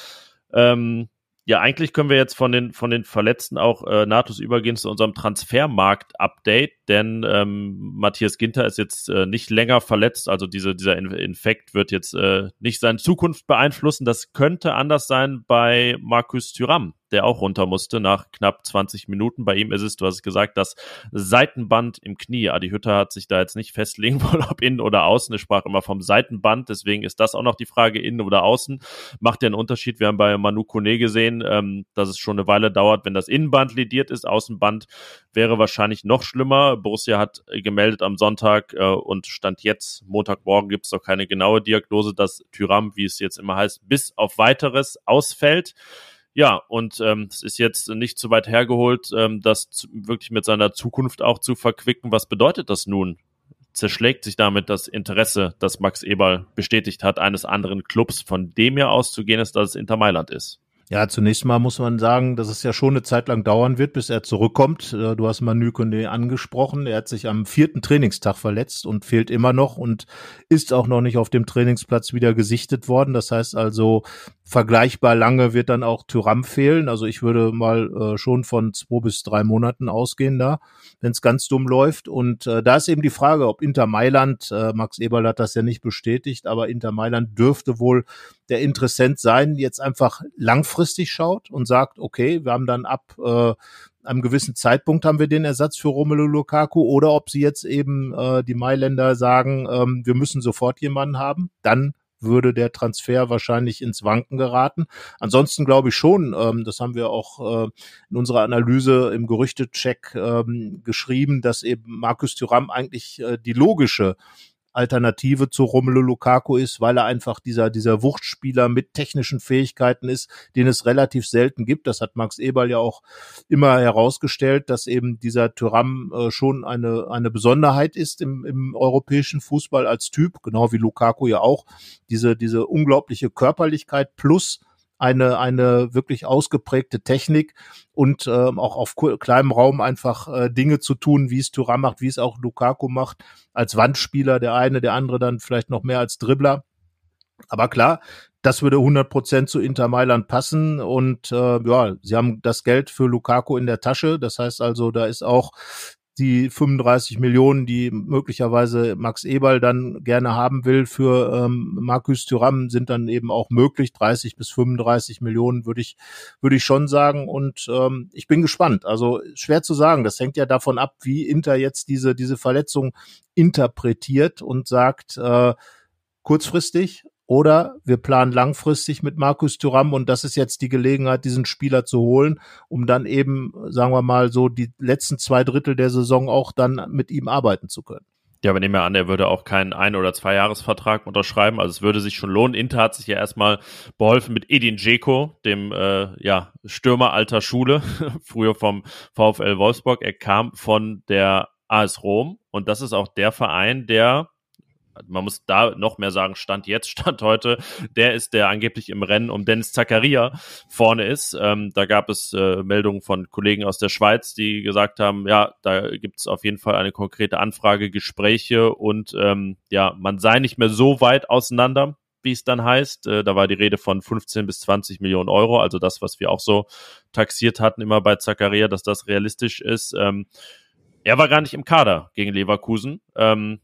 [0.54, 1.08] Ähm,
[1.44, 4.88] ja, eigentlich können wir jetzt von den, von den Verletzten auch äh, nahtlos übergehen zu
[4.88, 10.96] unserem Transfermarkt-Update, denn ähm, Matthias Ginter ist jetzt äh, nicht länger verletzt, also diese, dieser
[10.96, 14.04] Infekt wird jetzt äh, nicht seine Zukunft beeinflussen.
[14.04, 19.44] Das könnte anders sein bei Markus Thüram der auch runter musste nach knapp 20 Minuten.
[19.44, 20.74] Bei ihm ist es, du hast es gesagt, das
[21.12, 22.50] Seitenband im Knie.
[22.50, 25.32] Adi Hütter hat sich da jetzt nicht festlegen wollen, ob innen oder außen.
[25.34, 28.80] Er sprach immer vom Seitenband, deswegen ist das auch noch die Frage, innen oder außen.
[29.20, 30.00] Macht der einen Unterschied?
[30.00, 33.28] Wir haben bei Manu Kone gesehen, ähm, dass es schon eine Weile dauert, wenn das
[33.28, 34.26] Innenband lediert ist.
[34.26, 34.86] Außenband
[35.32, 36.76] wäre wahrscheinlich noch schlimmer.
[36.76, 41.60] Borussia hat gemeldet am Sonntag äh, und stand jetzt, Montagmorgen gibt es noch keine genaue
[41.60, 45.74] Diagnose, dass Tyram, wie es jetzt immer heißt, bis auf weiteres ausfällt.
[46.34, 50.44] Ja, und ähm, es ist jetzt nicht zu weit hergeholt, ähm, das zu, wirklich mit
[50.44, 52.10] seiner Zukunft auch zu verquicken.
[52.10, 53.18] Was bedeutet das nun?
[53.74, 58.78] Zerschlägt sich damit das Interesse, das Max Eberl bestätigt hat, eines anderen Clubs, von dem
[58.78, 60.62] ja auszugehen ist, dass es Inter Mailand ist?
[60.92, 63.94] Ja, zunächst mal muss man sagen, dass es ja schon eine Zeit lang dauern wird,
[63.94, 64.92] bis er zurückkommt.
[64.92, 66.86] Äh, du hast Manu Kone angesprochen.
[66.86, 70.04] Er hat sich am vierten Trainingstag verletzt und fehlt immer noch und
[70.50, 73.14] ist auch noch nicht auf dem Trainingsplatz wieder gesichtet worden.
[73.14, 74.02] Das heißt also,
[74.44, 76.88] vergleichbar lange wird dann auch Tyram fehlen.
[76.88, 80.58] Also ich würde mal äh, schon von zwei bis drei Monaten ausgehen da,
[81.00, 82.08] wenn es ganz dumm läuft.
[82.08, 85.54] Und äh, da ist eben die Frage, ob Inter Mailand, äh, Max Eberl hat das
[85.54, 88.04] ja nicht bestätigt, aber Inter Mailand dürfte wohl
[88.48, 93.54] der Interessent sein, jetzt einfach langfristig schaut und sagt, okay, wir haben dann ab äh,
[94.04, 98.12] einem gewissen Zeitpunkt haben wir den Ersatz für Romelu Lukaku oder ob sie jetzt eben
[98.12, 103.82] äh, die Mailänder sagen, ähm, wir müssen sofort jemanden haben, dann würde der Transfer wahrscheinlich
[103.82, 104.86] ins Wanken geraten.
[105.20, 107.70] Ansonsten glaube ich schon, ähm, das haben wir auch äh,
[108.10, 114.16] in unserer Analyse im Gerüchtecheck ähm, geschrieben, dass eben Markus Thuram eigentlich äh, die logische
[114.72, 120.30] Alternative zu Romelu Lukaku ist, weil er einfach dieser, dieser Wuchtspieler mit technischen Fähigkeiten ist,
[120.56, 121.86] den es relativ selten gibt.
[121.86, 123.02] Das hat Max Eberl ja auch
[123.48, 129.40] immer herausgestellt, dass eben dieser Tyram äh, schon eine, eine Besonderheit ist im, im europäischen
[129.40, 131.66] Fußball als Typ, genau wie Lukaku ja auch.
[132.10, 134.60] Diese, diese unglaubliche Körperlichkeit plus
[134.98, 137.54] eine, eine wirklich ausgeprägte Technik
[137.92, 142.00] und ähm, auch auf kleinem Raum einfach äh, Dinge zu tun, wie es Thuram macht,
[142.00, 145.98] wie es auch Lukaku macht, als Wandspieler, der eine, der andere dann vielleicht noch mehr
[145.98, 146.64] als Dribbler.
[147.48, 148.00] Aber klar,
[148.42, 152.90] das würde 100 Prozent zu Inter Mailand passen und äh, ja, sie haben das Geld
[152.90, 154.18] für Lukaku in der Tasche.
[154.18, 155.52] Das heißt also, da ist auch
[156.18, 162.68] die 35 Millionen, die möglicherweise Max Eberl dann gerne haben will für ähm, Markus Thuram,
[162.68, 163.92] sind dann eben auch möglich.
[163.92, 165.96] 30 bis 35 Millionen würde ich,
[166.40, 167.28] würde ich schon sagen.
[167.28, 168.84] Und ähm, ich bin gespannt.
[168.84, 170.04] Also schwer zu sagen.
[170.04, 172.92] Das hängt ja davon ab, wie Inter jetzt diese, diese Verletzung
[173.34, 175.54] interpretiert und sagt, äh,
[176.22, 181.46] kurzfristig oder wir planen langfristig mit Markus Thuram und das ist jetzt die Gelegenheit, diesen
[181.46, 185.88] Spieler zu holen, um dann eben, sagen wir mal, so die letzten zwei Drittel der
[185.88, 188.04] Saison auch dann mit ihm arbeiten zu können.
[188.44, 191.58] Ja, wir nehmen ja an, er würde auch keinen Ein- oder Zwei-Jahres-Vertrag unterschreiben.
[191.58, 192.52] Also es würde sich schon lohnen.
[192.52, 193.60] Inter hat sich ja erstmal
[193.96, 197.80] beholfen mit Edin Dzeko, dem äh, ja, Stürmer alter Schule,
[198.22, 198.82] früher vom
[199.14, 200.02] VfL Wolfsburg.
[200.02, 204.28] Er kam von der AS Rom und das ist auch der Verein, der
[205.06, 207.58] man muss da noch mehr sagen, Stand jetzt, Stand heute,
[207.96, 210.32] der ist, der angeblich im Rennen um Dennis Zakaria
[210.68, 211.36] vorne ist.
[211.38, 215.54] Ähm, da gab es äh, Meldungen von Kollegen aus der Schweiz, die gesagt haben, ja,
[215.62, 220.38] da gibt es auf jeden Fall eine konkrete Anfrage, Gespräche und ähm, ja, man sei
[220.38, 223.06] nicht mehr so weit auseinander, wie es dann heißt.
[223.06, 226.30] Äh, da war die Rede von 15 bis 20 Millionen Euro, also das, was wir
[226.30, 226.66] auch so
[227.12, 229.94] taxiert hatten immer bei Zakaria, dass das realistisch ist.
[229.98, 230.26] Ähm,
[231.04, 233.00] er war gar nicht im Kader gegen Leverkusen.
[233.16, 233.60] Ähm,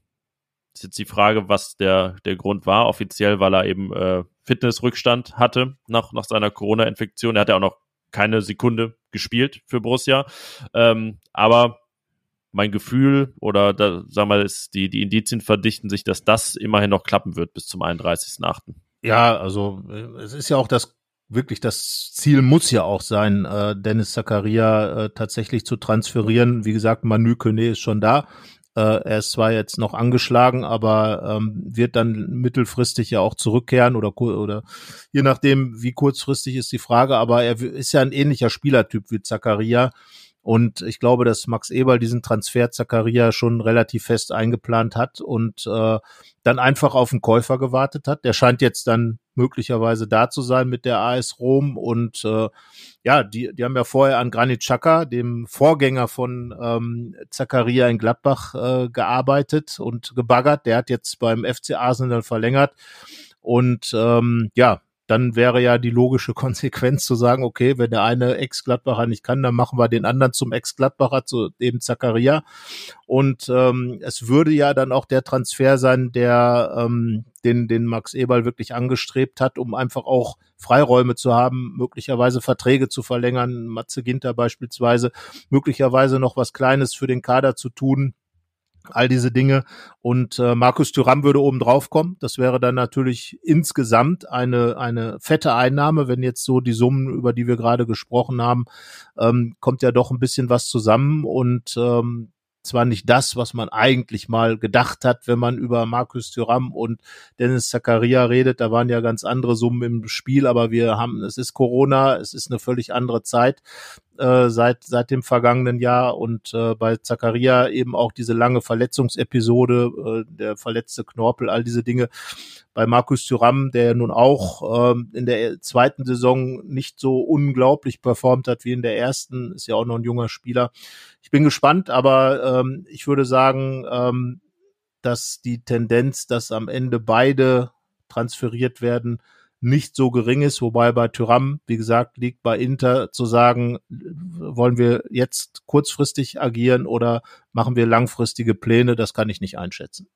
[0.79, 2.87] ist jetzt die Frage, was der, der Grund war.
[2.87, 7.37] Offiziell, weil er eben äh, Fitnessrückstand hatte nach, nach seiner Corona-Infektion.
[7.37, 7.79] Er hat ja auch noch
[8.11, 10.27] keine Sekunde gespielt für Borussia.
[10.75, 11.81] Ähm, aber
[12.53, 16.91] mein Gefühl oder da, sagen wir, ist die, die Indizien verdichten sich, dass das immerhin
[16.91, 18.75] noch klappen wird bis zum 31.8.
[19.03, 23.45] Ja, also äh, es ist ja auch das wirklich das Ziel muss ja auch sein,
[23.45, 26.65] äh, Dennis Zakaria äh, tatsächlich zu transferieren.
[26.65, 28.27] Wie gesagt, Manu Kone ist schon da.
[28.79, 33.97] Äh, er ist zwar jetzt noch angeschlagen, aber ähm, wird dann mittelfristig ja auch zurückkehren
[33.97, 34.63] oder, oder
[35.11, 39.21] je nachdem, wie kurzfristig ist die Frage, aber er ist ja ein ähnlicher Spielertyp wie
[39.21, 39.91] Zakaria.
[40.43, 45.67] Und ich glaube, dass Max Eberl diesen Transfer Zakaria schon relativ fest eingeplant hat und
[45.67, 45.99] äh,
[46.45, 48.25] dann einfach auf den Käufer gewartet hat.
[48.25, 52.49] Der scheint jetzt dann möglicherweise da zu sein mit der AS Rom und äh,
[53.05, 57.99] ja, die, die haben ja vorher an Granit Xhaka, dem Vorgänger von ähm, Zakaria in
[57.99, 60.67] Gladbach, äh, gearbeitet und gebaggert.
[60.67, 62.75] Der hat jetzt beim FC Arsenal verlängert
[63.41, 68.37] und ähm, ja, dann wäre ja die logische Konsequenz zu sagen, okay, wenn der eine
[68.37, 72.45] Ex-Gladbacher nicht kann, dann machen wir den anderen zum Ex-Gladbacher, zu eben Zakaria.
[73.07, 78.15] Und ähm, es würde ja dann auch der Transfer sein, der ähm, den, den Max
[78.15, 84.03] Eberl wirklich angestrebt hat, um einfach auch Freiräume zu haben, möglicherweise Verträge zu verlängern, Matze
[84.03, 85.13] Ginter beispielsweise,
[85.51, 88.15] möglicherweise noch was Kleines für den Kader zu tun
[88.91, 89.65] all diese Dinge.
[90.01, 92.17] Und äh, Markus Thuram würde oben drauf kommen.
[92.21, 97.33] Das wäre dann natürlich insgesamt eine, eine fette Einnahme, wenn jetzt so die Summen, über
[97.33, 98.65] die wir gerade gesprochen haben,
[99.19, 101.25] ähm, kommt ja doch ein bisschen was zusammen.
[101.25, 102.33] Und ähm,
[102.69, 107.01] zwar nicht das, was man eigentlich mal gedacht hat, wenn man über Markus Thuram und
[107.39, 108.61] Dennis Zakaria redet.
[108.61, 112.35] Da waren ja ganz andere Summen im Spiel, aber wir haben, es ist Corona, es
[112.35, 113.63] ist eine völlig andere Zeit
[114.19, 120.25] äh, seit seit dem vergangenen Jahr und äh, bei Zakaria eben auch diese lange Verletzungsepisode,
[120.29, 122.09] äh, der verletzte Knorpel, all diese Dinge.
[122.75, 128.47] bei Markus Thuram, der nun auch ähm, in der zweiten Saison nicht so unglaublich performt
[128.47, 130.71] hat wie in der ersten, ist ja auch noch ein junger Spieler.
[131.23, 134.41] Ich bin gespannt, aber ähm, ich würde sagen, ähm,
[135.03, 137.73] dass die Tendenz, dass am Ende beide
[138.09, 139.21] transferiert werden,
[139.61, 144.79] nicht so gering ist, wobei bei Tyram, wie gesagt, liegt bei Inter zu sagen, wollen
[144.79, 150.09] wir jetzt kurzfristig agieren oder machen wir langfristige Pläne, das kann ich nicht einschätzen.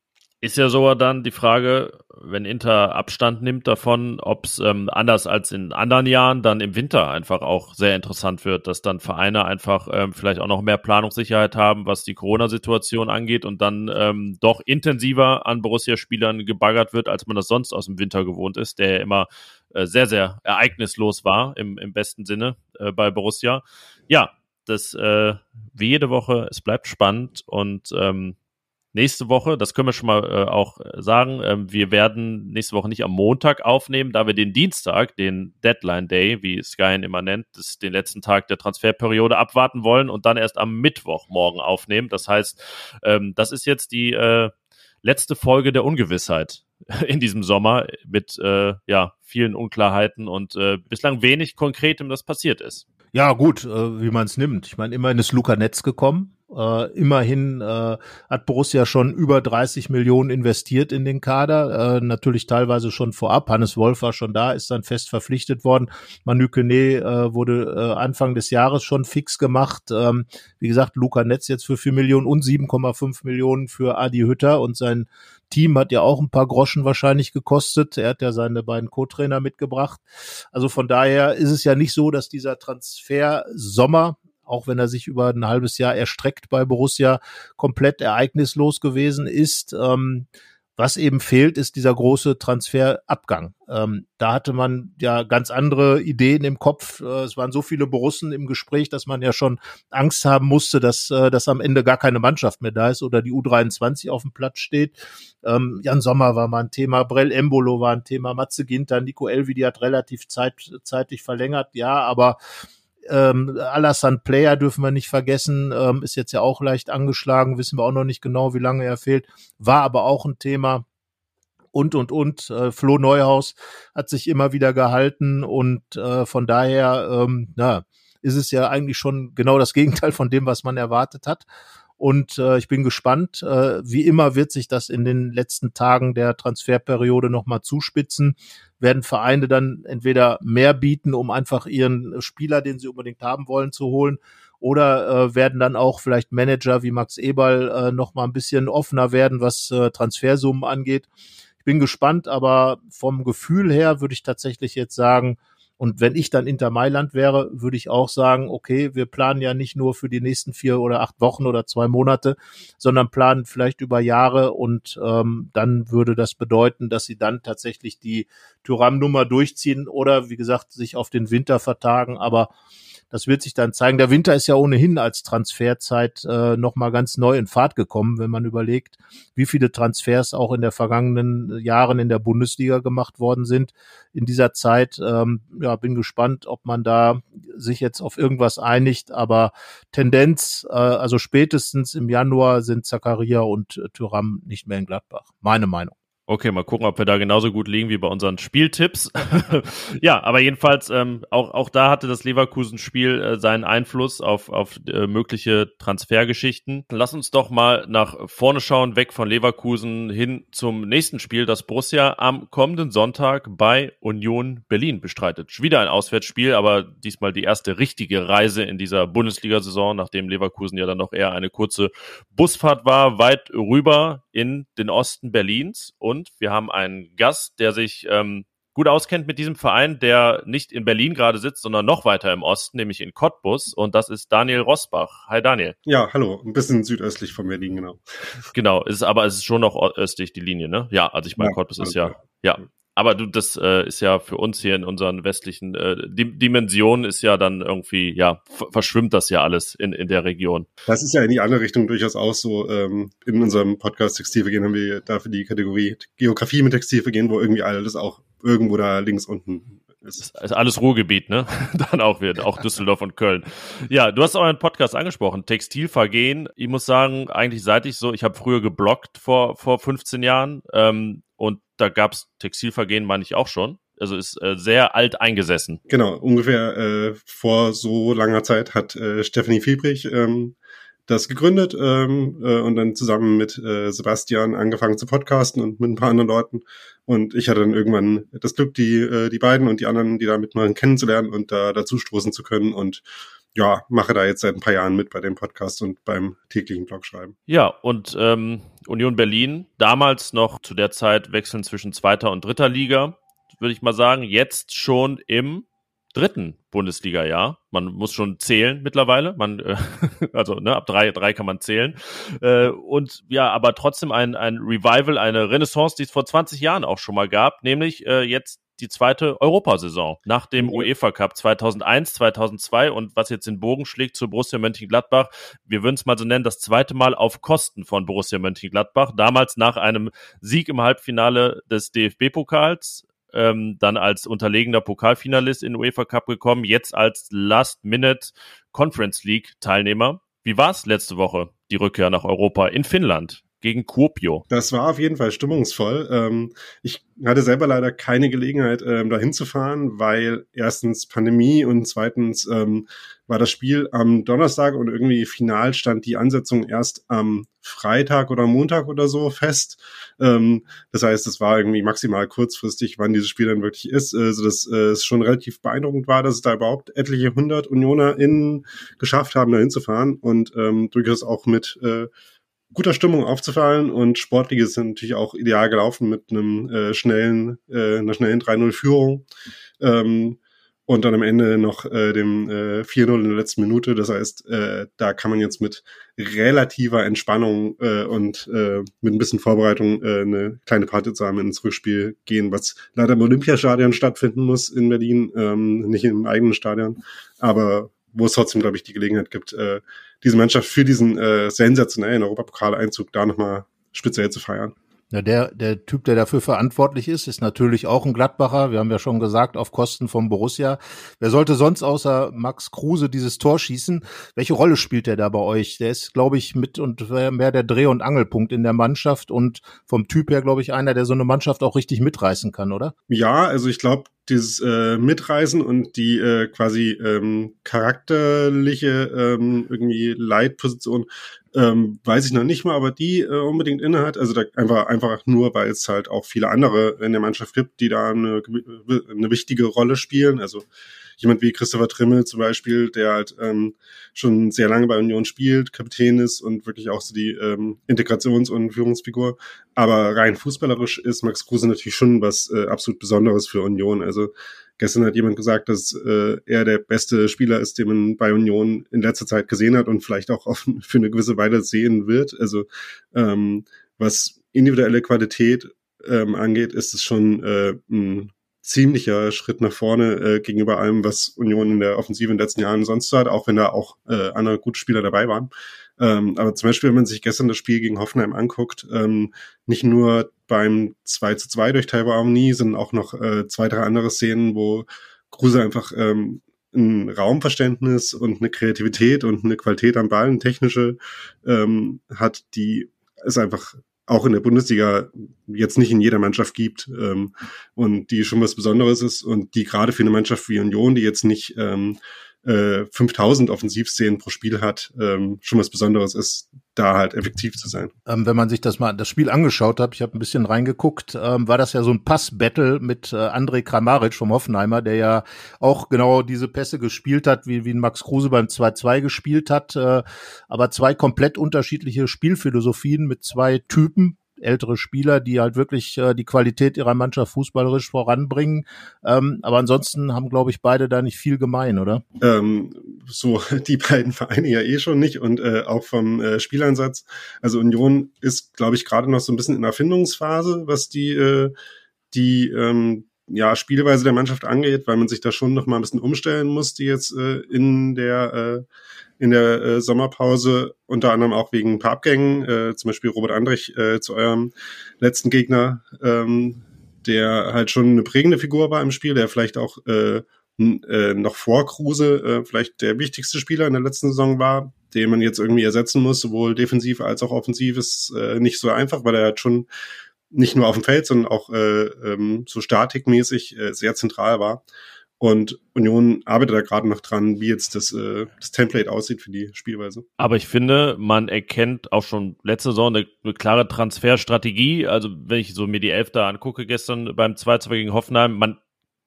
[0.45, 5.29] Ist ja sogar dann die Frage, wenn Inter Abstand nimmt davon, ob es ähm, anders
[5.29, 9.45] als in anderen Jahren dann im Winter einfach auch sehr interessant wird, dass dann Vereine
[9.45, 14.37] einfach ähm, vielleicht auch noch mehr Planungssicherheit haben, was die Corona-Situation angeht und dann ähm,
[14.41, 18.81] doch intensiver an Borussia-Spielern gebaggert wird, als man das sonst aus dem Winter gewohnt ist,
[18.81, 19.29] der ja immer
[19.75, 23.63] äh, sehr, sehr ereignislos war im, im besten Sinne äh, bei Borussia.
[24.09, 24.33] Ja,
[24.67, 25.35] das äh,
[25.73, 28.35] wie jede Woche, es bleibt spannend und ähm,
[28.93, 32.89] nächste Woche, das können wir schon mal äh, auch sagen, ähm, wir werden nächste Woche
[32.89, 37.23] nicht am Montag aufnehmen, da wir den Dienstag, den Deadline Day, wie Sky ihn immer
[37.23, 41.61] nennt, das, den letzten Tag der Transferperiode abwarten wollen und dann erst am Mittwoch morgen
[41.61, 42.09] aufnehmen.
[42.09, 42.63] Das heißt,
[43.03, 44.51] ähm, das ist jetzt die äh,
[45.03, 46.65] letzte Folge der Ungewissheit
[47.07, 52.61] in diesem Sommer mit äh, ja vielen Unklarheiten und äh, bislang wenig Konkretem, das passiert
[52.61, 52.89] ist.
[53.15, 54.67] Ja, gut, äh, wie man es nimmt.
[54.67, 56.37] Ich meine, immerhin ist Luca Netz gekommen.
[56.57, 57.97] Äh, immerhin äh,
[58.29, 63.49] hat Borussia schon über 30 Millionen investiert in den Kader, äh, natürlich teilweise schon vorab.
[63.49, 65.91] Hannes Wolf war schon da, ist dann fest verpflichtet worden.
[66.25, 69.85] Manu Kone äh, wurde äh, Anfang des Jahres schon fix gemacht.
[69.91, 70.27] Ähm,
[70.59, 74.77] wie gesagt, Luca Netz jetzt für 4 Millionen und 7,5 Millionen für Adi Hütter und
[74.77, 75.07] sein
[75.53, 77.99] Team hat ja auch ein paar Groschen wahrscheinlich gekostet.
[77.99, 80.01] Er hat ja seine beiden Co-Trainer mitgebracht.
[80.51, 84.17] Also von daher ist es ja nicht so, dass dieser Transfer Sommer
[84.53, 87.21] auch wenn er sich über ein halbes Jahr erstreckt bei Borussia,
[87.57, 89.73] komplett ereignislos gewesen ist.
[89.73, 90.27] Ähm,
[90.77, 93.55] was eben fehlt, ist dieser große Transferabgang.
[93.69, 97.01] Ähm, da hatte man ja ganz andere Ideen im Kopf.
[97.01, 99.61] Äh, es waren so viele Borussen im Gespräch, dass man ja schon
[99.91, 103.21] Angst haben musste, dass, äh, dass am Ende gar keine Mannschaft mehr da ist oder
[103.21, 104.97] die U23 auf dem Platz steht.
[105.45, 109.29] Ähm, Jan Sommer war mal ein Thema, Brell Embolo war ein Thema, Matze Ginter, Nico
[109.29, 112.39] Elvi, die hat relativ zeit, zeitlich verlängert, ja, aber
[113.09, 117.79] ähm, Alassane Player dürfen wir nicht vergessen, ähm, ist jetzt ja auch leicht angeschlagen, wissen
[117.79, 119.27] wir auch noch nicht genau, wie lange er fehlt,
[119.59, 120.87] war aber auch ein Thema
[121.71, 122.51] und und und.
[122.51, 123.55] Äh, Flo Neuhaus
[123.95, 127.85] hat sich immer wieder gehalten und äh, von daher, ähm, na,
[128.21, 131.45] ist es ja eigentlich schon genau das Gegenteil von dem, was man erwartet hat.
[132.03, 133.45] Und äh, ich bin gespannt.
[133.45, 138.35] Äh, wie immer wird sich das in den letzten Tagen der Transferperiode nochmal zuspitzen.
[138.81, 143.71] Werden Vereine dann entweder mehr bieten, um einfach ihren Spieler, den sie unbedingt haben wollen,
[143.71, 144.19] zu holen,
[144.59, 148.69] oder äh, werden dann auch vielleicht Manager wie Max Eberl äh, noch mal ein bisschen
[148.69, 151.09] offener werden, was äh, Transfersummen angeht.
[151.61, 155.39] Ich bin gespannt, aber vom Gefühl her würde ich tatsächlich jetzt sagen,
[155.83, 159.53] und wenn ich dann Inter Mailand wäre, würde ich auch sagen, okay, wir planen ja
[159.53, 162.37] nicht nur für die nächsten vier oder acht Wochen oder zwei Monate,
[162.79, 167.99] sondern planen vielleicht über Jahre und ähm, dann würde das bedeuten, dass sie dann tatsächlich
[167.99, 168.29] die
[168.63, 172.17] Tyram-Nummer durchziehen oder wie gesagt sich auf den Winter vertagen.
[172.17, 172.51] Aber
[173.13, 173.99] das wird sich dann zeigen.
[173.99, 178.31] Der Winter ist ja ohnehin als Transferzeit äh, nochmal ganz neu in Fahrt gekommen, wenn
[178.31, 178.97] man überlegt,
[179.35, 183.75] wie viele Transfers auch in der vergangenen Jahren in der Bundesliga gemacht worden sind.
[184.15, 187.21] In dieser Zeit, ähm, ja, bin gespannt, ob man da
[187.55, 189.13] sich jetzt auf irgendwas einigt.
[189.13, 189.53] Aber
[189.93, 195.33] Tendenz, äh, also spätestens im Januar sind Zakaria und äh, Tyram nicht mehr in Gladbach.
[195.43, 196.02] Meine Meinung.
[196.25, 199.11] Okay, mal gucken, ob wir da genauso gut liegen wie bei unseren Spieltipps.
[200.01, 204.79] ja, aber jedenfalls, ähm, auch, auch da hatte das Leverkusen-Spiel äh, seinen Einfluss auf, auf
[204.87, 206.85] äh, mögliche Transfergeschichten.
[206.93, 211.67] Lass uns doch mal nach vorne schauen, weg von Leverkusen hin zum nächsten Spiel, das
[211.67, 215.61] Borussia am kommenden Sonntag bei Union Berlin bestreitet.
[215.61, 220.87] Wieder ein Auswärtsspiel, aber diesmal die erste richtige Reise in dieser Bundesliga-Saison, nachdem Leverkusen ja
[220.87, 221.91] dann noch eher eine kurze
[222.31, 225.95] Busfahrt war, weit rüber in den Osten Berlins.
[225.99, 228.45] Und und wir haben einen Gast, der sich ähm,
[228.75, 232.43] gut auskennt mit diesem Verein, der nicht in Berlin gerade sitzt, sondern noch weiter im
[232.43, 233.73] Osten, nämlich in Cottbus.
[233.75, 235.27] Und das ist Daniel Rosbach.
[235.29, 235.75] Hi Daniel.
[235.85, 236.43] Ja, hallo.
[236.45, 237.99] Ein bisschen südöstlich von Berlin, genau.
[238.55, 240.89] Genau, ist, aber es ist schon noch östlich die Linie, ne?
[240.91, 242.59] Ja, also ich meine, ja, Cottbus ist ja, ja,
[242.95, 247.23] aber du, das äh, ist ja für uns hier in unseren westlichen äh, Dimensionen ist
[247.23, 250.67] ja dann irgendwie, ja, verschwimmt das ja alles in, in der Region.
[250.87, 252.69] Das ist ja in die andere Richtung durchaus auch so.
[252.69, 257.63] Ähm, in unserem Podcast Textilvergehen haben wir dafür die Kategorie Geografie mit Textilvergehen, wo irgendwie
[257.63, 260.35] alles auch irgendwo da links unten ist.
[260.41, 261.47] ist alles Ruhrgebiet, ne?
[261.91, 263.45] Dann auch wird, auch Düsseldorf und Köln.
[263.89, 266.49] Ja, du hast euren Podcast angesprochen, Textilvergehen.
[266.57, 270.63] Ich muss sagen, eigentlich seit ich so, ich habe früher geblockt vor, vor 15 Jahren
[270.73, 271.23] ähm,
[271.83, 273.79] Da gab es Textilvergehen, meine ich auch schon.
[273.99, 275.81] Also ist äh, sehr alt eingesessen.
[275.89, 280.55] Genau, ungefähr äh, vor so langer Zeit hat äh, Stephanie Fiebrich ähm,
[281.07, 285.91] das gegründet ähm, äh, und dann zusammen mit äh, Sebastian angefangen zu podcasten und mit
[285.91, 286.61] ein paar anderen Leuten.
[287.05, 290.27] Und ich hatte dann irgendwann das Glück, die, äh, die beiden und die anderen, die
[290.27, 292.73] da mitmachen, kennenzulernen und da dazu stoßen zu können.
[292.73, 293.03] Und
[293.55, 296.87] ja, mache da jetzt seit ein paar Jahren mit bei dem Podcast und beim täglichen
[296.87, 297.37] Blogschreiben.
[297.47, 302.69] Ja, und ähm, Union Berlin, damals noch zu der Zeit wechseln zwischen zweiter und dritter
[302.69, 303.19] Liga,
[303.59, 305.65] würde ich mal sagen, jetzt schon im
[306.13, 307.59] dritten Bundesliga-Jahr.
[307.71, 309.35] Man muss schon zählen mittlerweile.
[309.37, 309.77] Man, äh,
[310.33, 311.97] also ne, ab drei, drei kann man zählen.
[312.41, 316.85] Äh, und ja, aber trotzdem ein, ein Revival, eine Renaissance, die es vor 20 Jahren
[316.85, 322.15] auch schon mal gab, nämlich äh, jetzt die zweite Europasaison nach dem UEFA Cup 2001,
[322.15, 325.29] 2002 und was jetzt den Bogen schlägt zu Borussia Mönchengladbach.
[325.65, 329.13] Wir würden es mal so nennen, das zweite Mal auf Kosten von Borussia Mönchengladbach.
[329.17, 330.11] Damals nach einem
[330.41, 336.95] Sieg im Halbfinale des DFB-Pokals ähm, dann als unterlegener Pokalfinalist in UEFA Cup gekommen, jetzt
[336.95, 338.29] als Last-Minute
[338.73, 340.23] Conference League Teilnehmer.
[340.43, 343.45] Wie war's letzte Woche, die Rückkehr nach Europa in Finnland?
[343.63, 344.45] Gegen Kuopio.
[344.49, 346.09] Das war auf jeden Fall stimmungsvoll.
[346.11, 346.53] Ähm,
[346.83, 349.47] ich hatte selber leider keine Gelegenheit, ähm, dahin zu
[349.99, 352.89] weil erstens Pandemie und zweitens ähm,
[353.27, 358.47] war das Spiel am Donnerstag und irgendwie final stand die Ansetzung erst am Freitag oder
[358.47, 359.79] Montag oder so fest.
[360.21, 364.15] Ähm, das heißt, es war irgendwie maximal kurzfristig, wann dieses Spiel dann wirklich ist.
[364.15, 368.67] Also dass äh, es schon relativ beeindruckend war, dass es da überhaupt etliche hundert UnionerInnen
[368.99, 372.09] geschafft haben, da hinzufahren und ähm, durchaus auch mit äh,
[372.75, 377.99] guter Stimmung aufzufallen und sportlich ist natürlich auch ideal gelaufen mit einem äh, schnellen, äh,
[377.99, 379.27] einer schnellen 3-0-Führung.
[379.81, 380.39] Ähm,
[380.85, 383.95] und dann am Ende noch äh, dem äh, 4-0 in der letzten Minute.
[383.95, 385.85] Das heißt, äh, da kann man jetzt mit
[386.19, 391.63] relativer Entspannung äh, und äh, mit ein bisschen Vorbereitung äh, eine kleine Party zusammen ins
[391.65, 397.03] Rückspiel gehen, was leider im Olympiastadion stattfinden muss in Berlin, ähm, nicht im eigenen Stadion,
[397.39, 399.81] aber wo es trotzdem, glaube ich, die Gelegenheit gibt, äh,
[400.25, 404.75] diese Mannschaft für diesen äh, sensationellen Europapokaleinzug da nochmal speziell zu feiern.
[405.13, 408.73] Ja, der, der Typ, der dafür verantwortlich ist, ist natürlich auch ein Gladbacher.
[408.73, 410.79] Wir haben ja schon gesagt, auf Kosten von Borussia.
[411.21, 414.07] Wer sollte sonst außer Max Kruse dieses Tor schießen?
[414.35, 415.77] Welche Rolle spielt der da bei euch?
[415.77, 419.61] Der ist, glaube ich, mit und mehr der Dreh- und Angelpunkt in der Mannschaft und
[419.85, 422.95] vom Typ her, glaube ich, einer, der so eine Mannschaft auch richtig mitreißen kann, oder?
[423.09, 430.15] Ja, also ich glaube, dieses äh, Mitreisen und die äh, quasi ähm, charakterliche ähm, irgendwie
[430.17, 431.07] Leitposition
[431.55, 434.17] ähm, weiß ich noch nicht mal, aber die äh, unbedingt innehat.
[434.17, 437.81] Also da einfach einfach nur, weil es halt auch viele andere in der Mannschaft gibt,
[437.81, 438.43] die da eine,
[439.11, 440.41] eine wichtige Rolle spielen.
[440.41, 440.65] Also
[441.19, 443.75] jemand wie Christopher Trimmel zum Beispiel, der halt ähm,
[444.15, 448.51] schon sehr lange bei Union spielt, Kapitän ist und wirklich auch so die ähm, Integrations-
[448.51, 449.37] und Führungsfigur.
[449.75, 454.03] Aber rein fußballerisch ist Max Kruse natürlich schon was äh, absolut Besonderes für Union.
[454.03, 454.33] Also
[454.83, 458.85] Gestern hat jemand gesagt, dass äh, er der beste Spieler ist, den man bei Union
[458.91, 462.35] in letzter Zeit gesehen hat und vielleicht auch auf, für eine gewisse Weile sehen wird.
[462.41, 462.65] Also
[463.15, 463.65] ähm,
[463.97, 465.69] was individuelle Qualität
[466.05, 468.33] ähm, angeht, ist es schon äh, ein
[468.73, 472.63] ziemlicher Schritt nach vorne äh, gegenüber allem, was Union in der Offensive in den letzten
[472.63, 475.51] Jahren sonst hat, auch wenn da auch äh, andere gute Spieler dabei waren.
[476.01, 479.35] Ähm, aber zum Beispiel, wenn man sich gestern das Spiel gegen Hoffenheim anguckt, ähm,
[479.67, 483.81] nicht nur beim 2 zu 2 durch Taiwo Amni, sondern auch noch äh, zwei, drei
[483.81, 484.87] andere Szenen, wo
[485.31, 486.41] Kruse einfach ähm,
[486.75, 490.97] ein Raumverständnis und eine Kreativität und eine Qualität am Ball, eine technische,
[491.47, 492.91] ähm, hat, die
[493.25, 493.75] ist einfach
[494.07, 495.11] auch in der Bundesliga
[495.47, 497.35] jetzt nicht in jeder Mannschaft gibt ähm,
[497.75, 501.03] und die schon was Besonderes ist und die gerade für eine Mannschaft wie Union, die
[501.03, 501.99] jetzt nicht ähm,
[502.45, 507.69] äh, 5000 Offensivszenen pro Spiel hat, ähm, schon was Besonderes ist, da halt effektiv zu
[507.69, 507.91] sein.
[508.07, 511.17] Ähm, wenn man sich das mal das Spiel angeschaut hat, ich habe ein bisschen reingeguckt,
[511.21, 515.25] ähm, war das ja so ein Pass-Battle mit äh, André Kramaric vom Hoffenheimer, der ja
[515.61, 520.03] auch genau diese Pässe gespielt hat, wie, wie Max Kruse beim 2-2 gespielt hat, äh,
[520.49, 526.25] aber zwei komplett unterschiedliche Spielphilosophien mit zwei Typen, ältere Spieler, die halt wirklich äh, die
[526.25, 528.67] Qualität ihrer Mannschaft fußballerisch voranbringen.
[529.05, 532.05] Ähm, aber ansonsten haben, glaube ich, beide da nicht viel gemein, oder?
[532.21, 532.71] Ähm,
[533.07, 537.05] so die beiden Vereine ja eh schon nicht und äh, auch vom äh, Spieleinsatz.
[537.41, 541.53] Also Union ist, glaube ich, gerade noch so ein bisschen in Erfindungsphase, was die äh,
[542.15, 545.83] die ähm, ja, Spielweise der Mannschaft angeht, weil man sich da schon noch mal ein
[545.83, 548.63] bisschen umstellen muss, die jetzt äh, in der äh,
[549.23, 553.31] in der äh, Sommerpause, unter anderem auch wegen ein paar Abgängen, äh, zum Beispiel Robert
[553.31, 554.53] Andrich äh, zu eurem
[554.99, 556.63] letzten Gegner, ähm,
[557.07, 560.23] der halt schon eine prägende Figur war im Spiel, der vielleicht auch äh,
[560.59, 565.09] äh, noch vor Kruse äh, vielleicht der wichtigste Spieler in der letzten Saison war, den
[565.09, 569.05] man jetzt irgendwie ersetzen muss, sowohl defensiv als auch offensiv, ist äh, nicht so einfach,
[569.05, 569.69] weil er halt schon
[570.31, 574.65] nicht nur auf dem Feld, sondern auch äh, ähm, so statikmäßig äh, sehr zentral war.
[575.23, 579.31] Und Union arbeitet da gerade noch dran, wie jetzt das, äh, das Template aussieht für
[579.31, 580.03] die Spielweise.
[580.17, 584.89] Aber ich finde, man erkennt auch schon letzte Saison eine, eine klare Transferstrategie.
[584.89, 588.59] Also wenn ich so mir die Elf da angucke gestern beim 2-2 gegen Hoffenheim, man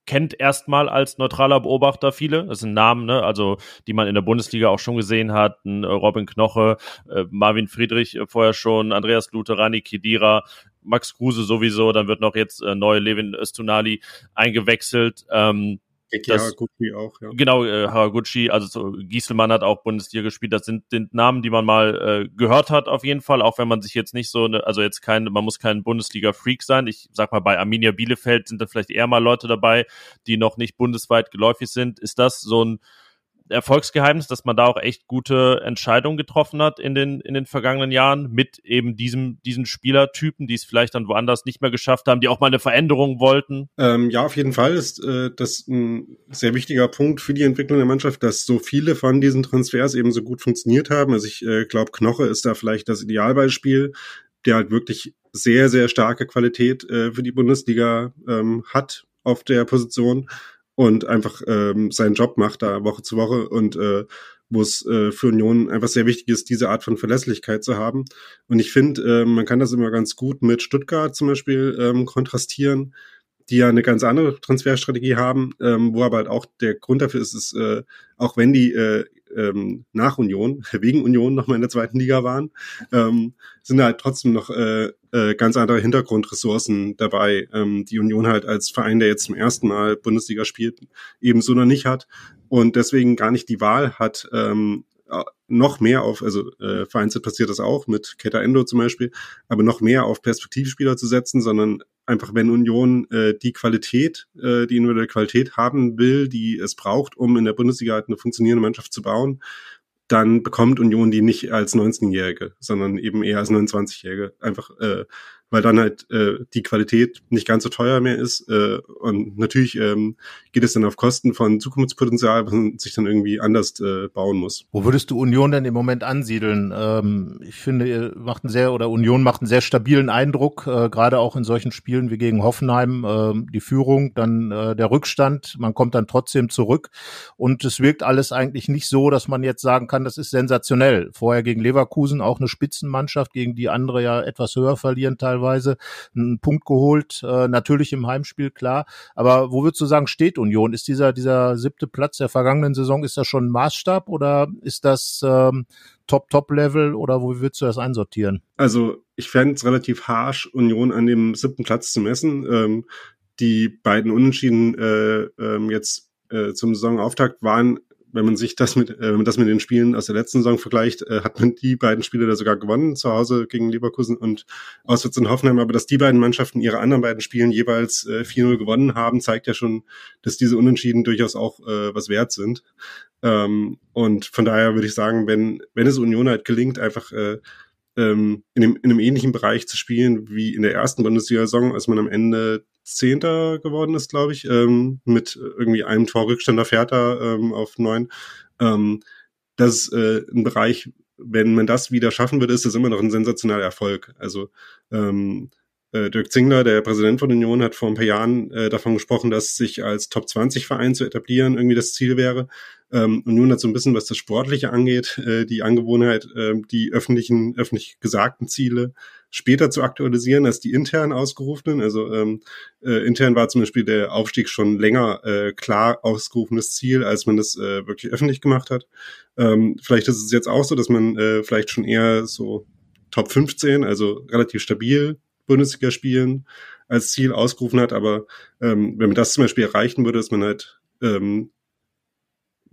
[0.05, 2.45] kennt erstmal als neutraler Beobachter viele.
[2.45, 3.21] Das sind Namen, ne?
[3.21, 5.57] also die man in der Bundesliga auch schon gesehen hat.
[5.65, 6.77] Äh, Robin Knoche,
[7.09, 10.45] äh, Marvin Friedrich äh, vorher schon, Andreas Lute, Rani Kedira,
[10.81, 11.91] Max Kruse sowieso.
[11.91, 13.99] Dann wird noch jetzt äh, neu Levin Östunali
[14.33, 15.25] eingewechselt.
[15.29, 15.81] Ähm,
[16.27, 17.29] das, Haraguchi auch, ja.
[17.33, 20.53] Genau, äh, Haraguchi, also so, Gieselmann hat auch Bundesliga gespielt.
[20.53, 23.67] Das sind, sind Namen, die man mal äh, gehört hat, auf jeden Fall, auch wenn
[23.67, 26.87] man sich jetzt nicht so, ne, also jetzt kein, man muss kein Bundesliga-Freak sein.
[26.87, 29.85] Ich sag mal, bei Arminia Bielefeld sind da vielleicht eher mal Leute dabei,
[30.27, 31.99] die noch nicht bundesweit geläufig sind.
[31.99, 32.79] Ist das so ein
[33.49, 37.91] Erfolgsgeheimnis, dass man da auch echt gute Entscheidungen getroffen hat in den, in den vergangenen
[37.91, 42.21] Jahren mit eben diesem, diesen Spielertypen, die es vielleicht dann woanders nicht mehr geschafft haben,
[42.21, 43.69] die auch mal eine Veränderung wollten?
[43.77, 47.77] Ähm, ja, auf jeden Fall ist äh, das ein sehr wichtiger Punkt für die Entwicklung
[47.77, 51.13] der Mannschaft, dass so viele von diesen Transfers eben so gut funktioniert haben.
[51.13, 53.93] Also ich äh, glaube, Knoche ist da vielleicht das Idealbeispiel,
[54.45, 59.65] der halt wirklich sehr, sehr starke Qualität äh, für die Bundesliga ähm, hat auf der
[59.65, 60.29] Position
[60.75, 64.05] und einfach ähm, seinen Job macht da Woche zu Woche und äh,
[64.49, 68.05] wo es äh, für Union einfach sehr wichtig ist, diese Art von Verlässlichkeit zu haben.
[68.47, 72.05] Und ich finde, äh, man kann das immer ganz gut mit Stuttgart zum Beispiel ähm,
[72.05, 72.93] kontrastieren,
[73.49, 77.21] die ja eine ganz andere Transferstrategie haben, ähm, wo aber halt auch der Grund dafür
[77.21, 77.83] ist, ist äh,
[78.17, 79.05] auch wenn die äh,
[79.35, 82.51] ähm, nach Union, wegen Union nochmal in der zweiten Liga waren,
[82.91, 83.33] ähm,
[83.63, 88.69] sind halt trotzdem noch äh, äh, ganz andere Hintergrundressourcen dabei, ähm, die Union halt als
[88.69, 90.79] Verein, der jetzt zum ersten Mal Bundesliga spielt,
[91.21, 92.07] ebenso noch nicht hat
[92.49, 94.85] und deswegen gar nicht die Wahl hat, ähm,
[95.47, 99.11] noch mehr auf, also äh, vereinzelt passiert das auch mit Keta Endo zum Beispiel,
[99.47, 104.65] aber noch mehr auf Perspektivspieler zu setzen, sondern einfach, wenn Union äh, die Qualität, äh,
[104.65, 108.61] die individuelle Qualität haben will, die es braucht, um in der Bundesliga halt eine funktionierende
[108.61, 109.41] Mannschaft zu bauen,
[110.07, 114.33] dann bekommt Union die nicht als 19-Jährige, sondern eben eher als 29-Jährige.
[114.39, 115.05] Einfach äh,
[115.55, 118.49] weil dann halt äh, die Qualität nicht ganz so teuer mehr ist.
[118.49, 120.17] Äh, und natürlich ähm,
[120.51, 124.35] geht es dann auf Kosten von Zukunftspotenzial, was man sich dann irgendwie anders äh, bauen
[124.35, 124.65] muss.
[124.73, 126.73] Wo würdest du Union denn im Moment ansiedeln?
[126.75, 130.89] Ähm, ich finde, ihr macht einen sehr, oder Union macht einen sehr stabilen Eindruck, äh,
[130.89, 135.55] gerade auch in solchen Spielen wie gegen Hoffenheim, äh, die Führung, dann äh, der Rückstand,
[135.57, 136.89] man kommt dann trotzdem zurück.
[137.37, 141.11] Und es wirkt alles eigentlich nicht so, dass man jetzt sagen kann, das ist sensationell.
[141.13, 145.77] Vorher gegen Leverkusen auch eine Spitzenmannschaft, gegen die andere ja etwas höher verlieren teilweise teilweise
[146.15, 148.85] einen Punkt geholt, äh, natürlich im Heimspiel, klar.
[149.15, 150.73] Aber wo würdest du sagen, steht Union?
[150.73, 154.85] Ist dieser, dieser siebte Platz der vergangenen Saison, ist das schon ein Maßstab oder ist
[154.85, 155.65] das ähm,
[156.07, 158.41] Top-Top-Level oder wo würdest du das einsortieren?
[158.57, 162.45] Also ich fände es relativ harsh, Union an dem siebten Platz zu messen.
[162.51, 162.85] Ähm,
[163.39, 167.79] die beiden Unentschieden äh, ähm, jetzt äh, zum Saisonauftakt waren
[168.15, 170.39] wenn man sich das mit, äh, wenn man das mit den Spielen aus der letzten
[170.39, 174.15] Saison vergleicht, äh, hat man die beiden Spiele da sogar gewonnen, zu Hause gegen Leverkusen
[174.15, 174.45] und
[174.85, 175.59] auswärts in Hoffenheim.
[175.59, 179.47] Aber dass die beiden Mannschaften ihre anderen beiden Spielen jeweils äh, 4-0 gewonnen haben, zeigt
[179.47, 179.83] ja schon,
[180.21, 182.63] dass diese Unentschieden durchaus auch äh, was wert sind.
[183.21, 187.37] Ähm, und von daher würde ich sagen, wenn, wenn es Union halt gelingt, einfach äh,
[187.97, 191.87] ähm, in, dem, in einem ähnlichen Bereich zu spielen wie in der ersten Bundesliga-Saison, als
[191.87, 197.19] man am Ende Zehnter geworden ist, glaube ich, ähm, mit irgendwie einem Torrückstand auf Hertha
[197.19, 198.09] ähm, auf neun.
[198.59, 199.01] Ähm,
[199.55, 202.99] das ist äh, ein Bereich, wenn man das wieder schaffen würde, ist das immer noch
[202.99, 204.13] ein sensationeller Erfolg.
[204.19, 204.49] Also
[204.91, 205.49] ähm,
[205.91, 209.31] äh, Dirk Zingler, der Präsident von Union, hat vor ein paar Jahren äh, davon gesprochen,
[209.31, 212.47] dass sich als Top 20 Verein zu etablieren irgendwie das Ziel wäre.
[212.91, 216.53] Ähm, und nun hat so ein bisschen, was das Sportliche angeht, äh, die Angewohnheit, äh,
[216.69, 218.93] die öffentlichen, öffentlich gesagten Ziele
[219.35, 221.81] später zu aktualisieren als die intern ausgerufenen.
[221.81, 222.41] Also ähm,
[222.81, 227.35] äh, intern war zum Beispiel der Aufstieg schon länger äh, klar ausgerufenes Ziel, als man
[227.35, 228.87] das äh, wirklich öffentlich gemacht hat.
[229.37, 232.65] Ähm, vielleicht ist es jetzt auch so, dass man äh, vielleicht schon eher so
[233.11, 236.47] Top 15, also relativ stabil Bundesliga spielen
[236.87, 237.91] als Ziel ausgerufen hat.
[237.91, 238.27] Aber
[238.61, 241.51] ähm, wenn man das zum Beispiel erreichen würde, dass man halt ähm,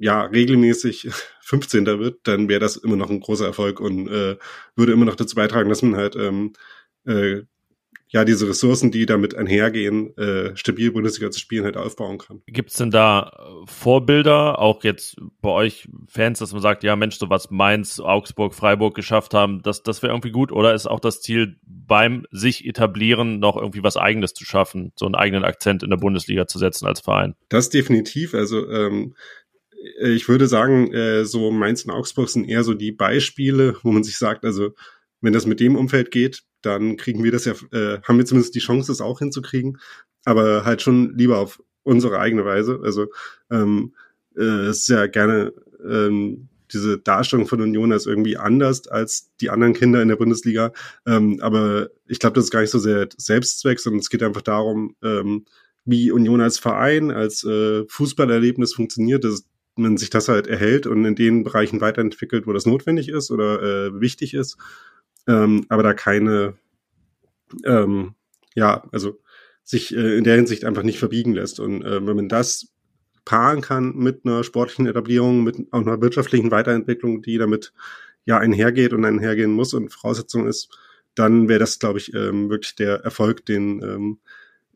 [0.03, 1.09] ja regelmäßig
[1.43, 1.87] 15.
[1.87, 4.37] wird, dann wäre das immer noch ein großer Erfolg und äh,
[4.77, 6.53] würde immer noch dazu beitragen, dass man halt ähm,
[7.07, 7.43] äh,
[8.09, 12.43] ja diese Ressourcen, die damit einhergehen, äh, stabil Bundesliga zu spielen, halt aufbauen kann.
[12.47, 17.17] Gibt's denn da äh, Vorbilder, auch jetzt bei euch Fans, dass man sagt, ja Mensch,
[17.17, 20.53] so was Mainz, Augsburg, Freiburg geschafft haben, das, das wäre irgendwie gut?
[20.53, 25.07] Oder ist auch das Ziel beim sich etablieren noch irgendwie was Eigenes zu schaffen, so
[25.07, 27.35] einen eigenen Akzent in der Bundesliga zu setzen als Verein?
[27.49, 28.35] Das definitiv.
[28.35, 29.15] Also ähm,
[30.01, 34.05] ich würde sagen, äh, so Mainz und Augsburg sind eher so die Beispiele, wo man
[34.05, 34.75] sich sagt, also
[35.21, 38.55] wenn das mit dem Umfeld geht, dann kriegen wir das ja, äh, haben wir zumindest
[38.55, 39.79] die Chance, das auch hinzukriegen,
[40.25, 42.81] aber halt schon lieber auf unsere eigene Weise.
[42.83, 43.07] Also
[43.51, 43.95] ähm,
[44.37, 45.53] äh, es ist ja gerne
[45.85, 50.73] ähm, diese Darstellung von Union als irgendwie anders als die anderen Kinder in der Bundesliga.
[51.07, 54.43] Ähm, aber ich glaube, das ist gar nicht so sehr Selbstzweck, sondern es geht einfach
[54.43, 55.45] darum, ähm,
[55.85, 59.45] wie Union als Verein, als äh, Fußballerlebnis funktioniert, dass
[59.77, 63.63] man sich das halt erhält und in den Bereichen weiterentwickelt, wo das notwendig ist oder
[63.63, 64.59] äh, wichtig ist.
[65.27, 66.55] Ähm, aber da keine,
[67.65, 68.15] ähm,
[68.55, 69.21] ja, also
[69.65, 71.61] sich äh, in der Hinsicht einfach nicht verbiegen lässt.
[71.61, 72.69] Und äh, wenn man das
[73.25, 77.73] paaren kann mit einer sportlichen Etablierung, mit auch einer wirtschaftlichen Weiterentwicklung, die damit
[78.25, 80.77] ja einhergeht und einhergehen muss und Voraussetzung ist,
[81.15, 84.19] dann wäre das, glaube ich, ähm, wirklich der Erfolg, den ähm,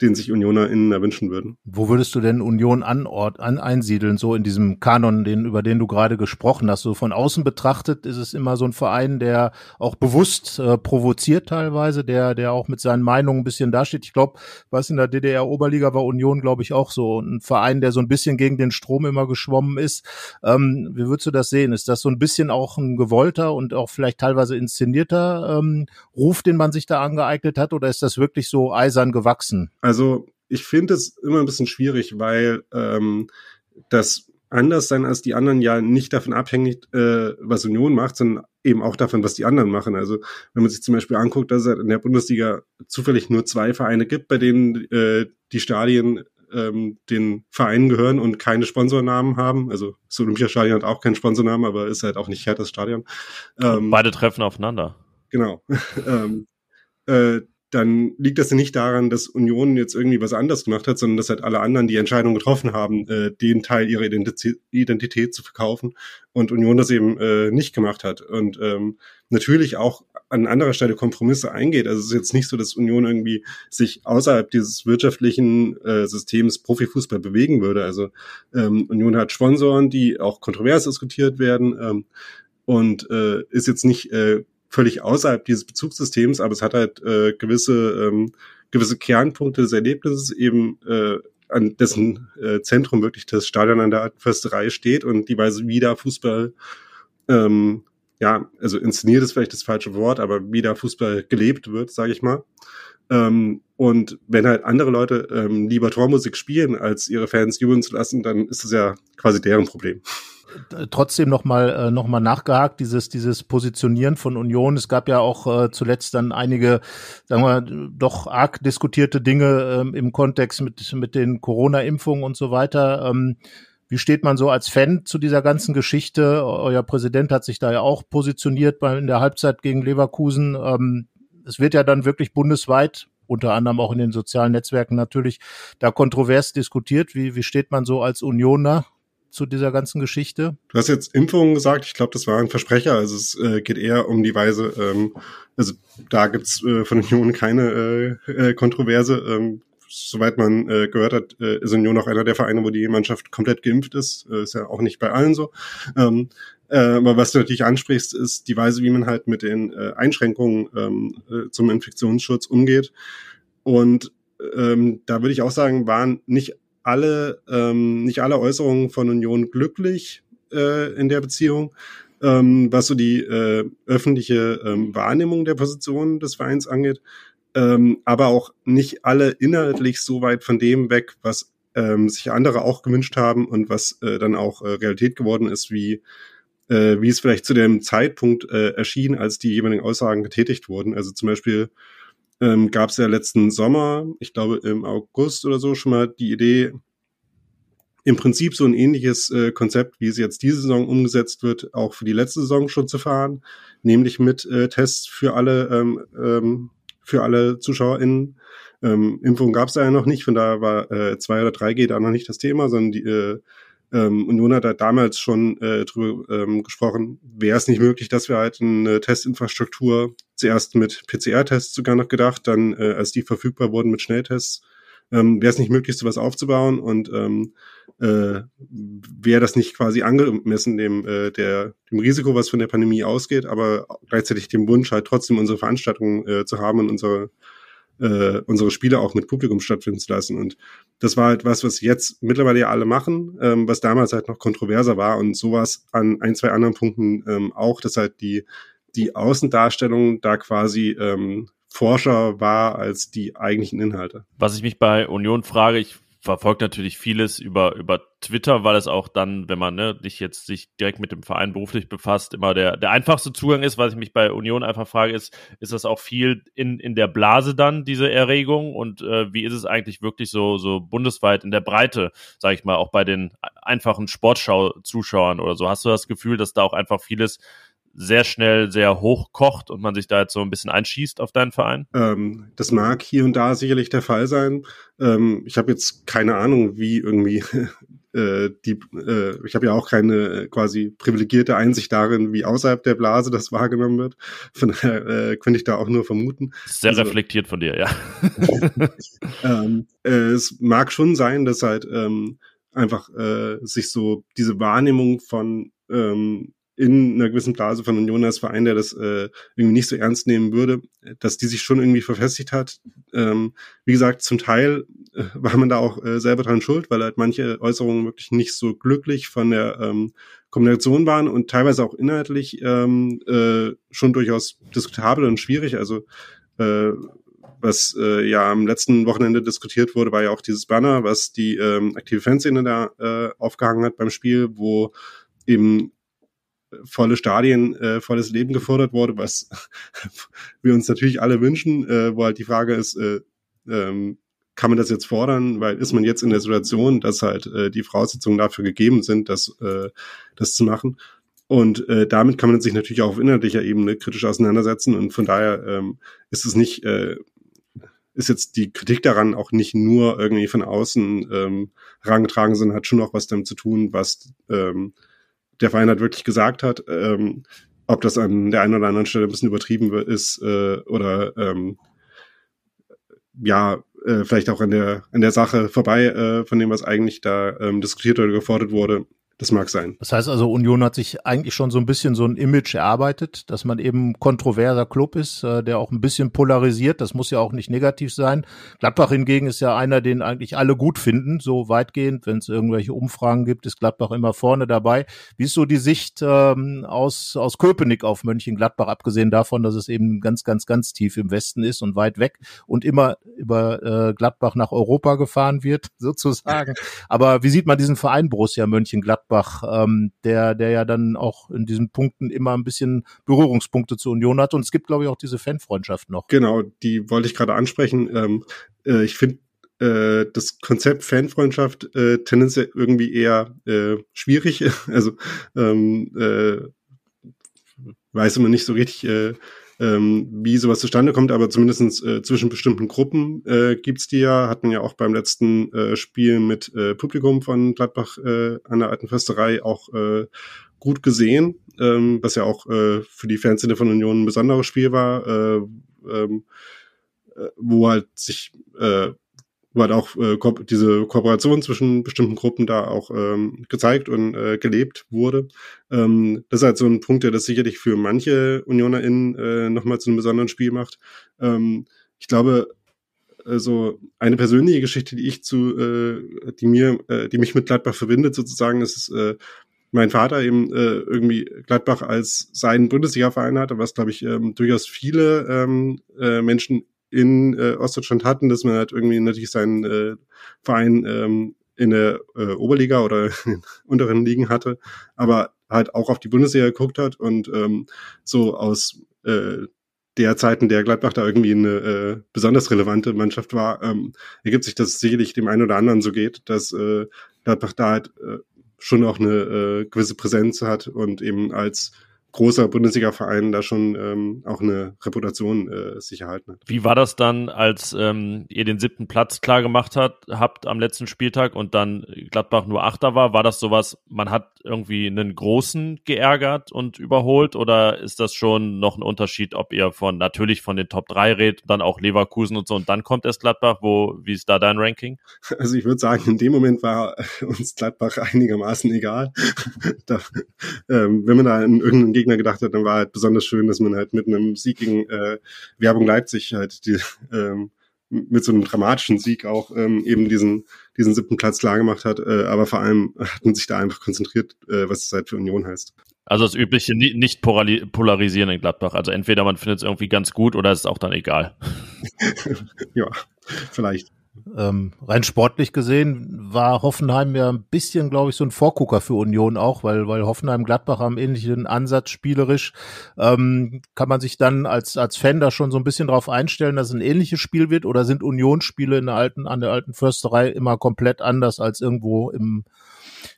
[0.03, 1.57] den sich UnionerInnen erwünschen würden.
[1.64, 5.78] Wo würdest du denn Union anort, an, einsiedeln, so in diesem Kanon, den, über den
[5.78, 6.82] du gerade gesprochen hast?
[6.82, 11.49] So von außen betrachtet ist es immer so ein Verein, der auch bewusst äh, provoziert
[11.49, 14.05] teilweise, der, der auch mit seinen Meinungen ein bisschen dasteht.
[14.05, 14.38] Ich glaube,
[14.70, 18.09] was in der DDR-Oberliga war Union, glaube ich, auch so ein Verein, der so ein
[18.09, 20.05] bisschen gegen den Strom immer geschwommen ist.
[20.44, 21.72] Ähm, wie würdest du das sehen?
[21.72, 26.42] Ist das so ein bisschen auch ein gewollter und auch vielleicht teilweise inszenierter ähm, Ruf,
[26.42, 29.70] den man sich da angeeignet hat, oder ist das wirklich so eisern gewachsen?
[29.87, 33.28] Also ich finde es immer ein bisschen schwierig, weil ähm,
[33.89, 38.45] das anders sein als die anderen ja nicht davon abhängig, äh, was Union macht, sondern
[38.64, 39.95] eben auch davon, was die anderen machen.
[39.95, 40.18] Also
[40.55, 44.07] wenn man sich zum Beispiel anguckt, dass es in der Bundesliga zufällig nur zwei Vereine
[44.07, 49.70] gibt, bei denen äh, die Stadien ähm, den Vereinen gehören und keine Sponsornamen haben.
[49.70, 53.05] Also das Olympiastadion hat auch keinen Sponsornamen, aber ist halt auch nicht Herthas Stadion.
[53.62, 54.97] Ähm, Beide treffen aufeinander.
[55.30, 55.62] Genau.
[56.09, 56.49] ähm,
[57.07, 57.43] äh,
[57.77, 61.18] dann liegt das ja nicht daran, dass Union jetzt irgendwie was anders gemacht hat, sondern
[61.18, 65.43] dass halt alle anderen die Entscheidung getroffen haben, äh, den Teil ihrer Identität, Identität zu
[65.43, 65.93] verkaufen
[66.33, 68.22] und Union das eben äh, nicht gemacht hat.
[68.22, 68.97] Und ähm,
[69.29, 71.87] natürlich auch an anderer Stelle Kompromisse eingeht.
[71.87, 76.59] Also es ist jetzt nicht so, dass Union irgendwie sich außerhalb dieses wirtschaftlichen äh, Systems
[76.59, 77.85] Profifußball bewegen würde.
[77.85, 78.09] Also
[78.55, 82.05] ähm, Union hat Sponsoren, die auch kontrovers diskutiert werden ähm,
[82.64, 87.33] und äh, ist jetzt nicht äh, völlig außerhalb dieses Bezugssystems, aber es hat halt äh,
[87.33, 88.33] gewisse, ähm,
[88.71, 94.12] gewisse Kernpunkte des Erlebnisses eben äh, an dessen äh, Zentrum wirklich das Stadion an der
[94.17, 96.53] Försterei steht und die Weise, wie da Fußball,
[97.29, 97.85] ähm,
[98.21, 102.12] ja, also inszeniert ist vielleicht das falsche Wort, aber wie da Fußball gelebt wird, sage
[102.12, 102.43] ich mal.
[103.11, 107.95] Ähm, und wenn halt andere Leute ähm, lieber Tormusik spielen, als ihre Fans jubeln zu
[107.95, 110.01] lassen, dann ist das ja quasi deren Problem
[110.90, 114.76] trotzdem nochmal äh, noch mal nachgehakt, dieses, dieses Positionieren von Union.
[114.76, 116.80] Es gab ja auch äh, zuletzt dann einige,
[117.24, 122.50] sagen wir, doch arg diskutierte Dinge ähm, im Kontext mit, mit den Corona-Impfungen und so
[122.50, 123.09] weiter.
[123.11, 123.36] Ähm,
[123.88, 126.44] wie steht man so als Fan zu dieser ganzen Geschichte?
[126.44, 130.57] Euer Präsident hat sich da ja auch positioniert bei, in der Halbzeit gegen Leverkusen.
[130.57, 131.09] Ähm,
[131.46, 135.40] es wird ja dann wirklich bundesweit unter anderem auch in den sozialen Netzwerken natürlich
[135.78, 137.14] da kontrovers diskutiert.
[137.14, 138.86] Wie, wie steht man so als Unioner
[139.37, 140.57] zu dieser ganzen Geschichte?
[140.68, 142.95] Du hast jetzt Impfungen gesagt, ich glaube, das war ein Versprecher.
[142.95, 145.14] Also es äh, geht eher um die Weise, ähm,
[145.57, 145.74] also
[146.11, 149.16] da gibt's äh, von Union keine äh, äh, Kontroverse.
[149.28, 152.89] Ähm, soweit man äh, gehört hat, äh, ist Union auch einer der Vereine, wo die
[152.89, 154.26] Mannschaft komplett geimpft ist.
[154.30, 155.53] Äh, ist ja auch nicht bei allen so.
[155.97, 156.30] Ähm,
[156.68, 159.93] äh, aber was du natürlich ansprichst, ist die Weise, wie man halt mit den äh,
[159.97, 162.93] Einschränkungen ähm, äh, zum Infektionsschutz umgeht.
[163.62, 164.12] Und
[164.55, 166.57] ähm, da würde ich auch sagen, waren nicht
[166.87, 170.22] alle, ähm, nicht alle Äußerungen von Union glücklich
[170.53, 171.74] äh, in der Beziehung,
[172.22, 177.01] ähm, was so die äh, öffentliche ähm, Wahrnehmung der Position des Vereins angeht,
[177.55, 182.62] ähm, aber auch nicht alle inhaltlich so weit von dem weg, was ähm, sich andere
[182.62, 186.03] auch gewünscht haben und was äh, dann auch äh, Realität geworden ist, wie
[186.68, 190.95] äh, wie es vielleicht zu dem Zeitpunkt äh, erschien, als die jeweiligen Aussagen getätigt wurden.
[190.95, 191.70] Also zum Beispiel
[192.41, 196.32] ähm, gab es ja letzten Sommer, ich glaube im August oder so, schon mal die
[196.32, 196.72] Idee,
[198.05, 201.93] im Prinzip so ein ähnliches äh, Konzept, wie es jetzt diese Saison umgesetzt wird, auch
[201.93, 203.43] für die letzte Saison schon zu fahren,
[203.82, 206.70] nämlich mit äh, Tests für alle ähm, ähm,
[207.03, 208.39] für alle ZuschauerInnen.
[208.82, 211.99] Ähm, Impfung gab es ja noch nicht, von daher war äh, 2 oder 3G da
[211.99, 213.39] noch nicht das Thema, sondern die äh,
[213.93, 218.28] ähm, Union hat da damals schon äh, drüber ähm, gesprochen, wäre es nicht möglich, dass
[218.28, 223.72] wir halt eine Testinfrastruktur zuerst mit PCR-Tests sogar noch gedacht, dann äh, als die verfügbar
[223.72, 224.62] wurden mit Schnelltests,
[225.12, 227.55] ähm, wäre es nicht möglich, sowas aufzubauen und ähm,
[228.01, 233.05] äh, wäre das nicht quasi angemessen dem, äh, der, dem Risiko, was von der Pandemie
[233.05, 237.30] ausgeht, aber gleichzeitig dem Wunsch halt trotzdem unsere Veranstaltungen äh, zu haben und unsere
[238.01, 240.38] äh, unsere Spiele auch mit Publikum stattfinden zu lassen.
[240.38, 240.57] Und
[240.99, 244.38] das war halt was, was jetzt mittlerweile ja alle machen, ähm, was damals halt noch
[244.38, 248.44] kontroverser war und sowas an ein, zwei anderen Punkten ähm, auch, dass halt die,
[248.94, 254.24] die Außendarstellung da quasi ähm, forscher war als die eigentlichen Inhalte.
[254.38, 255.97] Was ich mich bei Union frage, ich
[256.27, 260.47] verfolgt natürlich vieles über, über Twitter, weil es auch dann, wenn man ne, nicht jetzt
[260.47, 263.79] sich direkt mit dem Verein beruflich befasst, immer der, der einfachste Zugang ist.
[263.79, 267.07] Was ich mich bei Union einfach frage, ist, ist das auch viel in, in der
[267.07, 268.74] Blase dann, diese Erregung?
[268.74, 272.64] Und äh, wie ist es eigentlich wirklich so, so bundesweit in der Breite, sage ich
[272.64, 275.68] mal, auch bei den einfachen Sportschau-Zuschauern oder so?
[275.68, 277.39] Hast du das Gefühl, dass da auch einfach vieles
[277.97, 281.32] sehr schnell sehr hoch kocht und man sich da jetzt so ein bisschen einschießt auf
[281.32, 281.86] deinen Verein?
[281.94, 284.62] Ähm, das mag hier und da sicherlich der Fall sein.
[285.01, 287.42] Ähm, ich habe jetzt keine Ahnung, wie irgendwie
[288.12, 292.94] äh, die, äh, ich habe ja auch keine quasi privilegierte Einsicht darin, wie außerhalb der
[292.94, 294.16] Blase das wahrgenommen wird.
[294.53, 296.53] Von daher äh, könnte ich da auch nur vermuten.
[296.66, 297.90] Sehr also, reflektiert von dir, ja.
[299.42, 302.38] ähm, äh, es mag schon sein, dass halt ähm,
[302.72, 308.39] einfach äh, sich so diese Wahrnehmung von ähm, in einer gewissen Blase von Union als
[308.39, 310.83] Verein, der das äh, irgendwie nicht so ernst nehmen würde,
[311.18, 312.81] dass die sich schon irgendwie verfestigt hat.
[313.14, 313.55] Ähm,
[313.85, 317.16] wie gesagt, zum Teil äh, war man da auch äh, selber dran schuld, weil halt
[317.16, 320.12] manche Äußerungen wirklich nicht so glücklich von der ähm,
[320.51, 325.77] Kombination waren und teilweise auch inhaltlich ähm, äh, schon durchaus diskutabel und schwierig.
[325.77, 326.05] Also
[326.59, 326.93] äh,
[327.61, 331.57] was äh, ja am letzten Wochenende diskutiert wurde, war ja auch dieses Banner, was die
[331.57, 334.93] ähm, aktive Fanszene da äh, aufgehangen hat beim Spiel, wo
[335.47, 335.93] eben
[336.85, 339.49] volle Stadien, äh, volles Leben gefordert wurde, was
[340.62, 343.20] wir uns natürlich alle wünschen, äh, wo halt die Frage ist, äh,
[343.68, 344.18] ähm,
[344.57, 347.70] kann man das jetzt fordern, weil ist man jetzt in der Situation, dass halt äh,
[347.70, 349.91] die Voraussetzungen dafür gegeben sind, das, äh,
[350.35, 350.97] das zu machen.
[351.47, 354.97] Und äh, damit kann man sich natürlich auch auf inhaltlicher Ebene kritisch auseinandersetzen.
[354.97, 355.99] Und von daher ähm,
[356.31, 357.16] ist es nicht, äh,
[358.14, 361.70] ist jetzt die Kritik daran auch nicht nur irgendwie von außen ähm,
[362.03, 364.95] herangetragen, sondern hat schon auch was damit zu tun, was ähm,
[365.61, 367.44] der Verein halt wirklich gesagt hat, ähm,
[367.86, 371.78] ob das an der einen oder anderen Stelle ein bisschen übertrieben ist äh, oder ähm,
[373.42, 377.20] ja, äh, vielleicht auch an der, an der Sache vorbei, äh, von dem, was eigentlich
[377.20, 379.07] da ähm, diskutiert oder gefordert wurde.
[379.39, 379.97] Das mag sein.
[379.99, 383.51] Das heißt also, Union hat sich eigentlich schon so ein bisschen so ein Image erarbeitet,
[383.51, 387.03] dass man eben kontroverser Club ist, äh, der auch ein bisschen polarisiert.
[387.03, 388.47] Das muss ja auch nicht negativ sein.
[388.78, 392.26] Gladbach hingegen ist ja einer, den eigentlich alle gut finden, so weitgehend.
[392.26, 395.05] Wenn es irgendwelche Umfragen gibt, ist Gladbach immer vorne dabei.
[395.37, 399.91] Wie ist so die Sicht ähm, aus, aus Köpenick auf Mönchengladbach, abgesehen davon, dass es
[399.91, 404.14] eben ganz, ganz, ganz tief im Westen ist und weit weg und immer über äh,
[404.14, 406.72] Gladbach nach Europa gefahren wird, sozusagen.
[407.11, 409.26] Aber wie sieht man diesen Verein Borussia Mönchengladbach?
[409.27, 414.12] Gladbach, ähm, der, der ja dann auch in diesen Punkten immer ein bisschen Berührungspunkte zur
[414.12, 414.55] Union hat.
[414.55, 416.27] Und es gibt, glaube ich, auch diese Fanfreundschaft noch.
[416.29, 418.14] Genau, die wollte ich gerade ansprechen.
[418.14, 418.45] Ähm,
[418.85, 419.39] äh, ich finde
[419.81, 424.64] äh, das Konzept Fanfreundschaft äh, tendenziell irgendwie eher äh, schwierig.
[424.89, 425.12] Also
[425.57, 426.59] ähm, äh,
[428.12, 429.35] weiß immer nicht so richtig, äh,
[429.79, 434.49] ähm, wie sowas zustande kommt, aber zumindestens äh, zwischen bestimmten Gruppen äh, gibt's die ja,
[434.49, 438.91] hatten ja auch beim letzten äh, Spiel mit äh, Publikum von Gladbach äh, an der
[438.91, 440.27] alten Försterei auch äh,
[440.79, 444.93] gut gesehen, ähm, was ja auch äh, für die Fanszene von Union ein besonderes Spiel
[444.93, 445.61] war, äh,
[446.11, 446.45] ähm,
[447.35, 449.09] äh, wo halt sich äh,
[449.77, 454.35] wo halt auch äh, ko diese Kooperation zwischen bestimmten Gruppen da auch ähm, gezeigt und
[454.35, 455.49] äh, gelebt wurde.
[455.91, 460.01] Ähm, das ist halt so ein Punkt, der das sicherlich für manche UnionerInnen äh, nochmal
[460.01, 460.99] zu einem besonderen Spiel macht.
[461.41, 461.85] Ähm,
[462.18, 462.68] ich glaube,
[463.45, 467.95] also eine persönliche Geschichte, die ich zu, äh, die mir, äh, die mich mit Gladbach
[467.95, 469.37] verbindet, sozusagen, ist äh,
[469.93, 474.87] mein Vater eben äh, irgendwie Gladbach als seinen Bundesliga-Verein hatte, was glaube ich ähm, durchaus
[474.87, 480.16] viele ähm, äh, Menschen in äh, Ostdeutschland hatten, dass man halt irgendwie natürlich seinen äh,
[480.62, 484.78] Verein ähm, in der äh, Oberliga oder in unteren Ligen hatte,
[485.14, 487.86] aber halt auch auf die Bundesliga geguckt hat und ähm,
[488.24, 489.66] so aus äh,
[490.16, 494.12] der Zeit, in der Gladbach da irgendwie eine äh, besonders relevante Mannschaft war, ähm,
[494.44, 497.07] ergibt sich, dass es sicherlich dem einen oder anderen so geht, dass äh,
[497.44, 498.38] Gladbach da halt äh,
[498.78, 501.92] schon auch eine äh, gewisse Präsenz hat und eben als
[502.37, 506.62] großer Bundesliga-Verein da schon ähm, auch eine Reputation äh, sich erhalten hat.
[506.66, 510.78] Wie war das dann, als ähm, ihr den siebten Platz klar gemacht hat, habt am
[510.78, 513.32] letzten Spieltag und dann Gladbach nur Achter war?
[513.32, 518.80] War das sowas, man hat irgendwie einen Großen geärgert und überholt oder ist das schon
[518.80, 522.57] noch ein Unterschied, ob ihr von natürlich von den Top 3 redet, dann auch Leverkusen
[522.57, 523.78] und so und dann kommt erst Gladbach?
[523.80, 525.18] Wo, wie ist da dein Ranking?
[525.59, 529.32] Also ich würde sagen, in dem Moment war uns Gladbach einigermaßen egal.
[530.07, 530.20] da,
[530.91, 533.81] ähm, wenn man da in irgendeinen Gegner gedacht hat, dann war halt besonders schön, dass
[533.81, 535.39] man halt mit einem Sieg gegen äh,
[535.79, 536.99] Werbung Leipzig halt die,
[537.33, 537.70] ähm,
[538.09, 540.64] mit so einem dramatischen Sieg auch ähm, eben diesen
[540.97, 542.18] diesen siebten Platz klar gemacht hat.
[542.20, 545.37] Äh, aber vor allem hat man sich da einfach konzentriert, äh, was es halt für
[545.37, 545.95] Union heißt.
[546.24, 548.95] Also das übliche nicht polarisieren in Gladbach.
[548.95, 551.57] Also entweder man findet es irgendwie ganz gut oder es ist auch dann egal.
[552.95, 553.09] ja,
[553.70, 554.11] vielleicht.
[554.57, 559.14] Ähm, rein sportlich gesehen war Hoffenheim ja ein bisschen, glaube ich, so ein Vorgucker für
[559.14, 562.72] Union auch, weil, weil Hoffenheim Gladbach haben ähnlichen Ansatz spielerisch.
[563.18, 566.76] Ähm, kann man sich dann als, als Fan da schon so ein bisschen darauf einstellen,
[566.76, 569.95] dass es ein ähnliches Spiel wird oder sind Unionsspiele in der alten, an der alten
[569.95, 572.64] Försterei immer komplett anders als irgendwo im,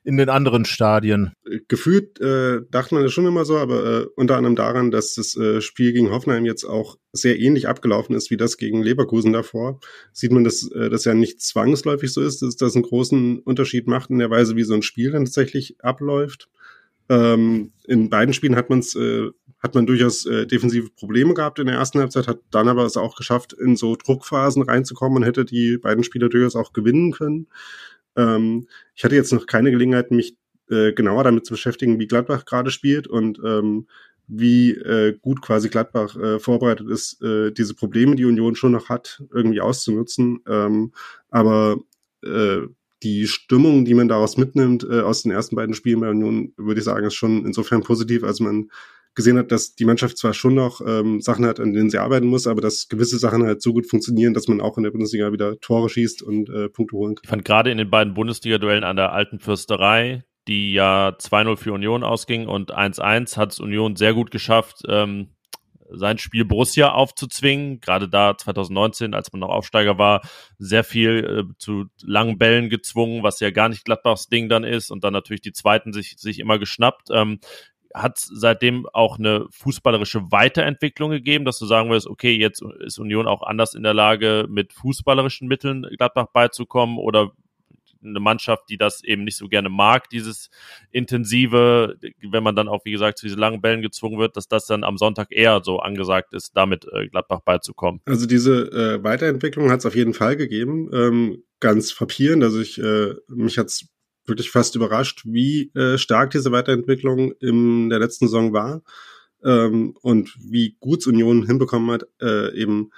[0.09, 1.35] in den anderen Stadien?
[1.69, 5.37] Gefühlt äh, dachte man das schon immer so, aber äh, unter anderem daran, dass das
[5.37, 9.81] äh, Spiel gegen Hoffenheim jetzt auch sehr ähnlich abgelaufen ist wie das gegen Leverkusen davor,
[10.15, 13.87] sieht man, dass äh, das ja nicht zwangsläufig so ist, dass das einen großen Unterschied
[13.87, 16.49] macht in der Weise, wie so ein Spiel dann tatsächlich abläuft.
[17.11, 19.29] Ähm, in beiden Spielen hat man äh,
[19.59, 22.97] hat man durchaus äh, defensive Probleme gehabt in der ersten Halbzeit, hat dann aber es
[22.97, 27.49] auch geschafft, in so Druckphasen reinzukommen und hätte die beiden Spieler durchaus auch gewinnen können.
[28.19, 30.37] Ähm, ich hatte jetzt noch keine Gelegenheit, mich
[30.71, 33.87] äh, genauer damit zu beschäftigen, wie Gladbach gerade spielt und ähm,
[34.27, 38.91] wie äh, gut quasi Gladbach äh, vorbereitet ist, äh, diese Probleme, die Union schon noch
[38.91, 40.41] hat, irgendwie auszunutzen.
[40.47, 40.93] Ähm,
[41.31, 41.79] aber
[42.23, 42.61] äh,
[43.03, 46.81] die Stimmung, die man daraus mitnimmt äh, aus den ersten beiden Spielen bei Union, würde
[46.81, 48.71] ich sagen, ist schon insofern positiv, als man
[49.19, 52.27] gesehen hat, dass die Mannschaft zwar schon noch ähm, Sachen hat, an denen sie arbeiten
[52.27, 55.33] muss, aber dass gewisse Sachen halt so gut funktionieren, dass man auch in der Bundesliga
[55.33, 57.23] wieder Tore schießt und äh, Punkte holen kann.
[57.25, 61.73] Ich fand gerade in den beiden Bundesliga-Duellen an der alten Fürsterei, die ja 2-0 für
[61.73, 65.31] Union ausging und 1-1, hat es Union sehr gut geschafft, ähm,
[65.91, 67.81] sein Spiel Borussia aufzuzwingen.
[67.81, 70.23] Gerade da 2019, als man noch Aufsteiger war,
[70.59, 74.91] sehr viel äh, zu langen Bällen gezwungen, was ja gar nicht Gladbachs Ding dann ist
[74.91, 77.09] und dann natürlich die zweiten sich, sich immer geschnappt.
[77.11, 77.41] Ähm,
[77.95, 83.27] hat seitdem auch eine fußballerische Weiterentwicklung gegeben, dass du sagen wirst, okay, jetzt ist Union
[83.27, 87.33] auch anders in der Lage, mit fußballerischen Mitteln Gladbach beizukommen oder
[88.03, 90.51] eine Mannschaft, die das eben nicht so gerne mag, dieses
[90.91, 94.67] intensive, wenn man dann auch, wie gesagt, zu diesen langen Bällen gezwungen wird, dass das
[94.67, 98.01] dann am Sonntag eher so angesagt ist, damit äh, Gladbach beizukommen.
[98.05, 100.91] Also diese äh, Weiterentwicklung hat es auf jeden Fall gegeben.
[100.93, 102.45] Ähm, ganz frappierend.
[102.45, 103.89] Also ich, äh, mich hat's
[104.29, 108.83] wirklich fast überrascht, wie äh, stark diese Weiterentwicklung in der letzten Saison war
[109.45, 112.91] ähm, und wie gut Union hinbekommen hat, äh, eben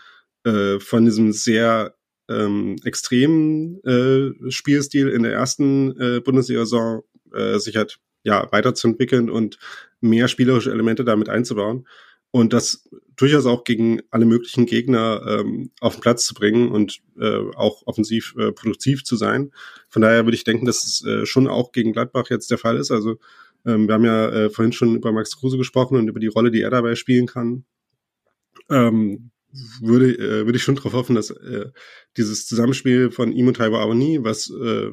[0.45, 1.95] äh, von diesem sehr
[2.29, 7.03] ähm, extremen äh, Spielstil in der ersten äh, Bundesliga-Saison
[7.35, 9.59] äh, sich hat ja weiterzuentwickeln und
[10.01, 11.87] mehr spielerische Elemente damit einzubauen
[12.31, 17.01] und das durchaus auch gegen alle möglichen Gegner ähm, auf den Platz zu bringen und
[17.19, 19.53] äh, auch offensiv äh, produktiv zu sein.
[19.89, 22.77] Von daher würde ich denken, dass es äh, schon auch gegen Gladbach jetzt der Fall
[22.77, 22.91] ist.
[22.91, 23.17] Also
[23.67, 26.51] ähm, wir haben ja äh, vorhin schon über Max Kruse gesprochen und über die Rolle,
[26.51, 27.65] die er dabei spielen kann.
[28.71, 29.31] Ähm,
[29.81, 31.67] würde, äh, würde ich schon darauf hoffen, dass äh,
[32.17, 34.91] dieses Zusammenspiel von ihm und Taiwo Avoni, was äh,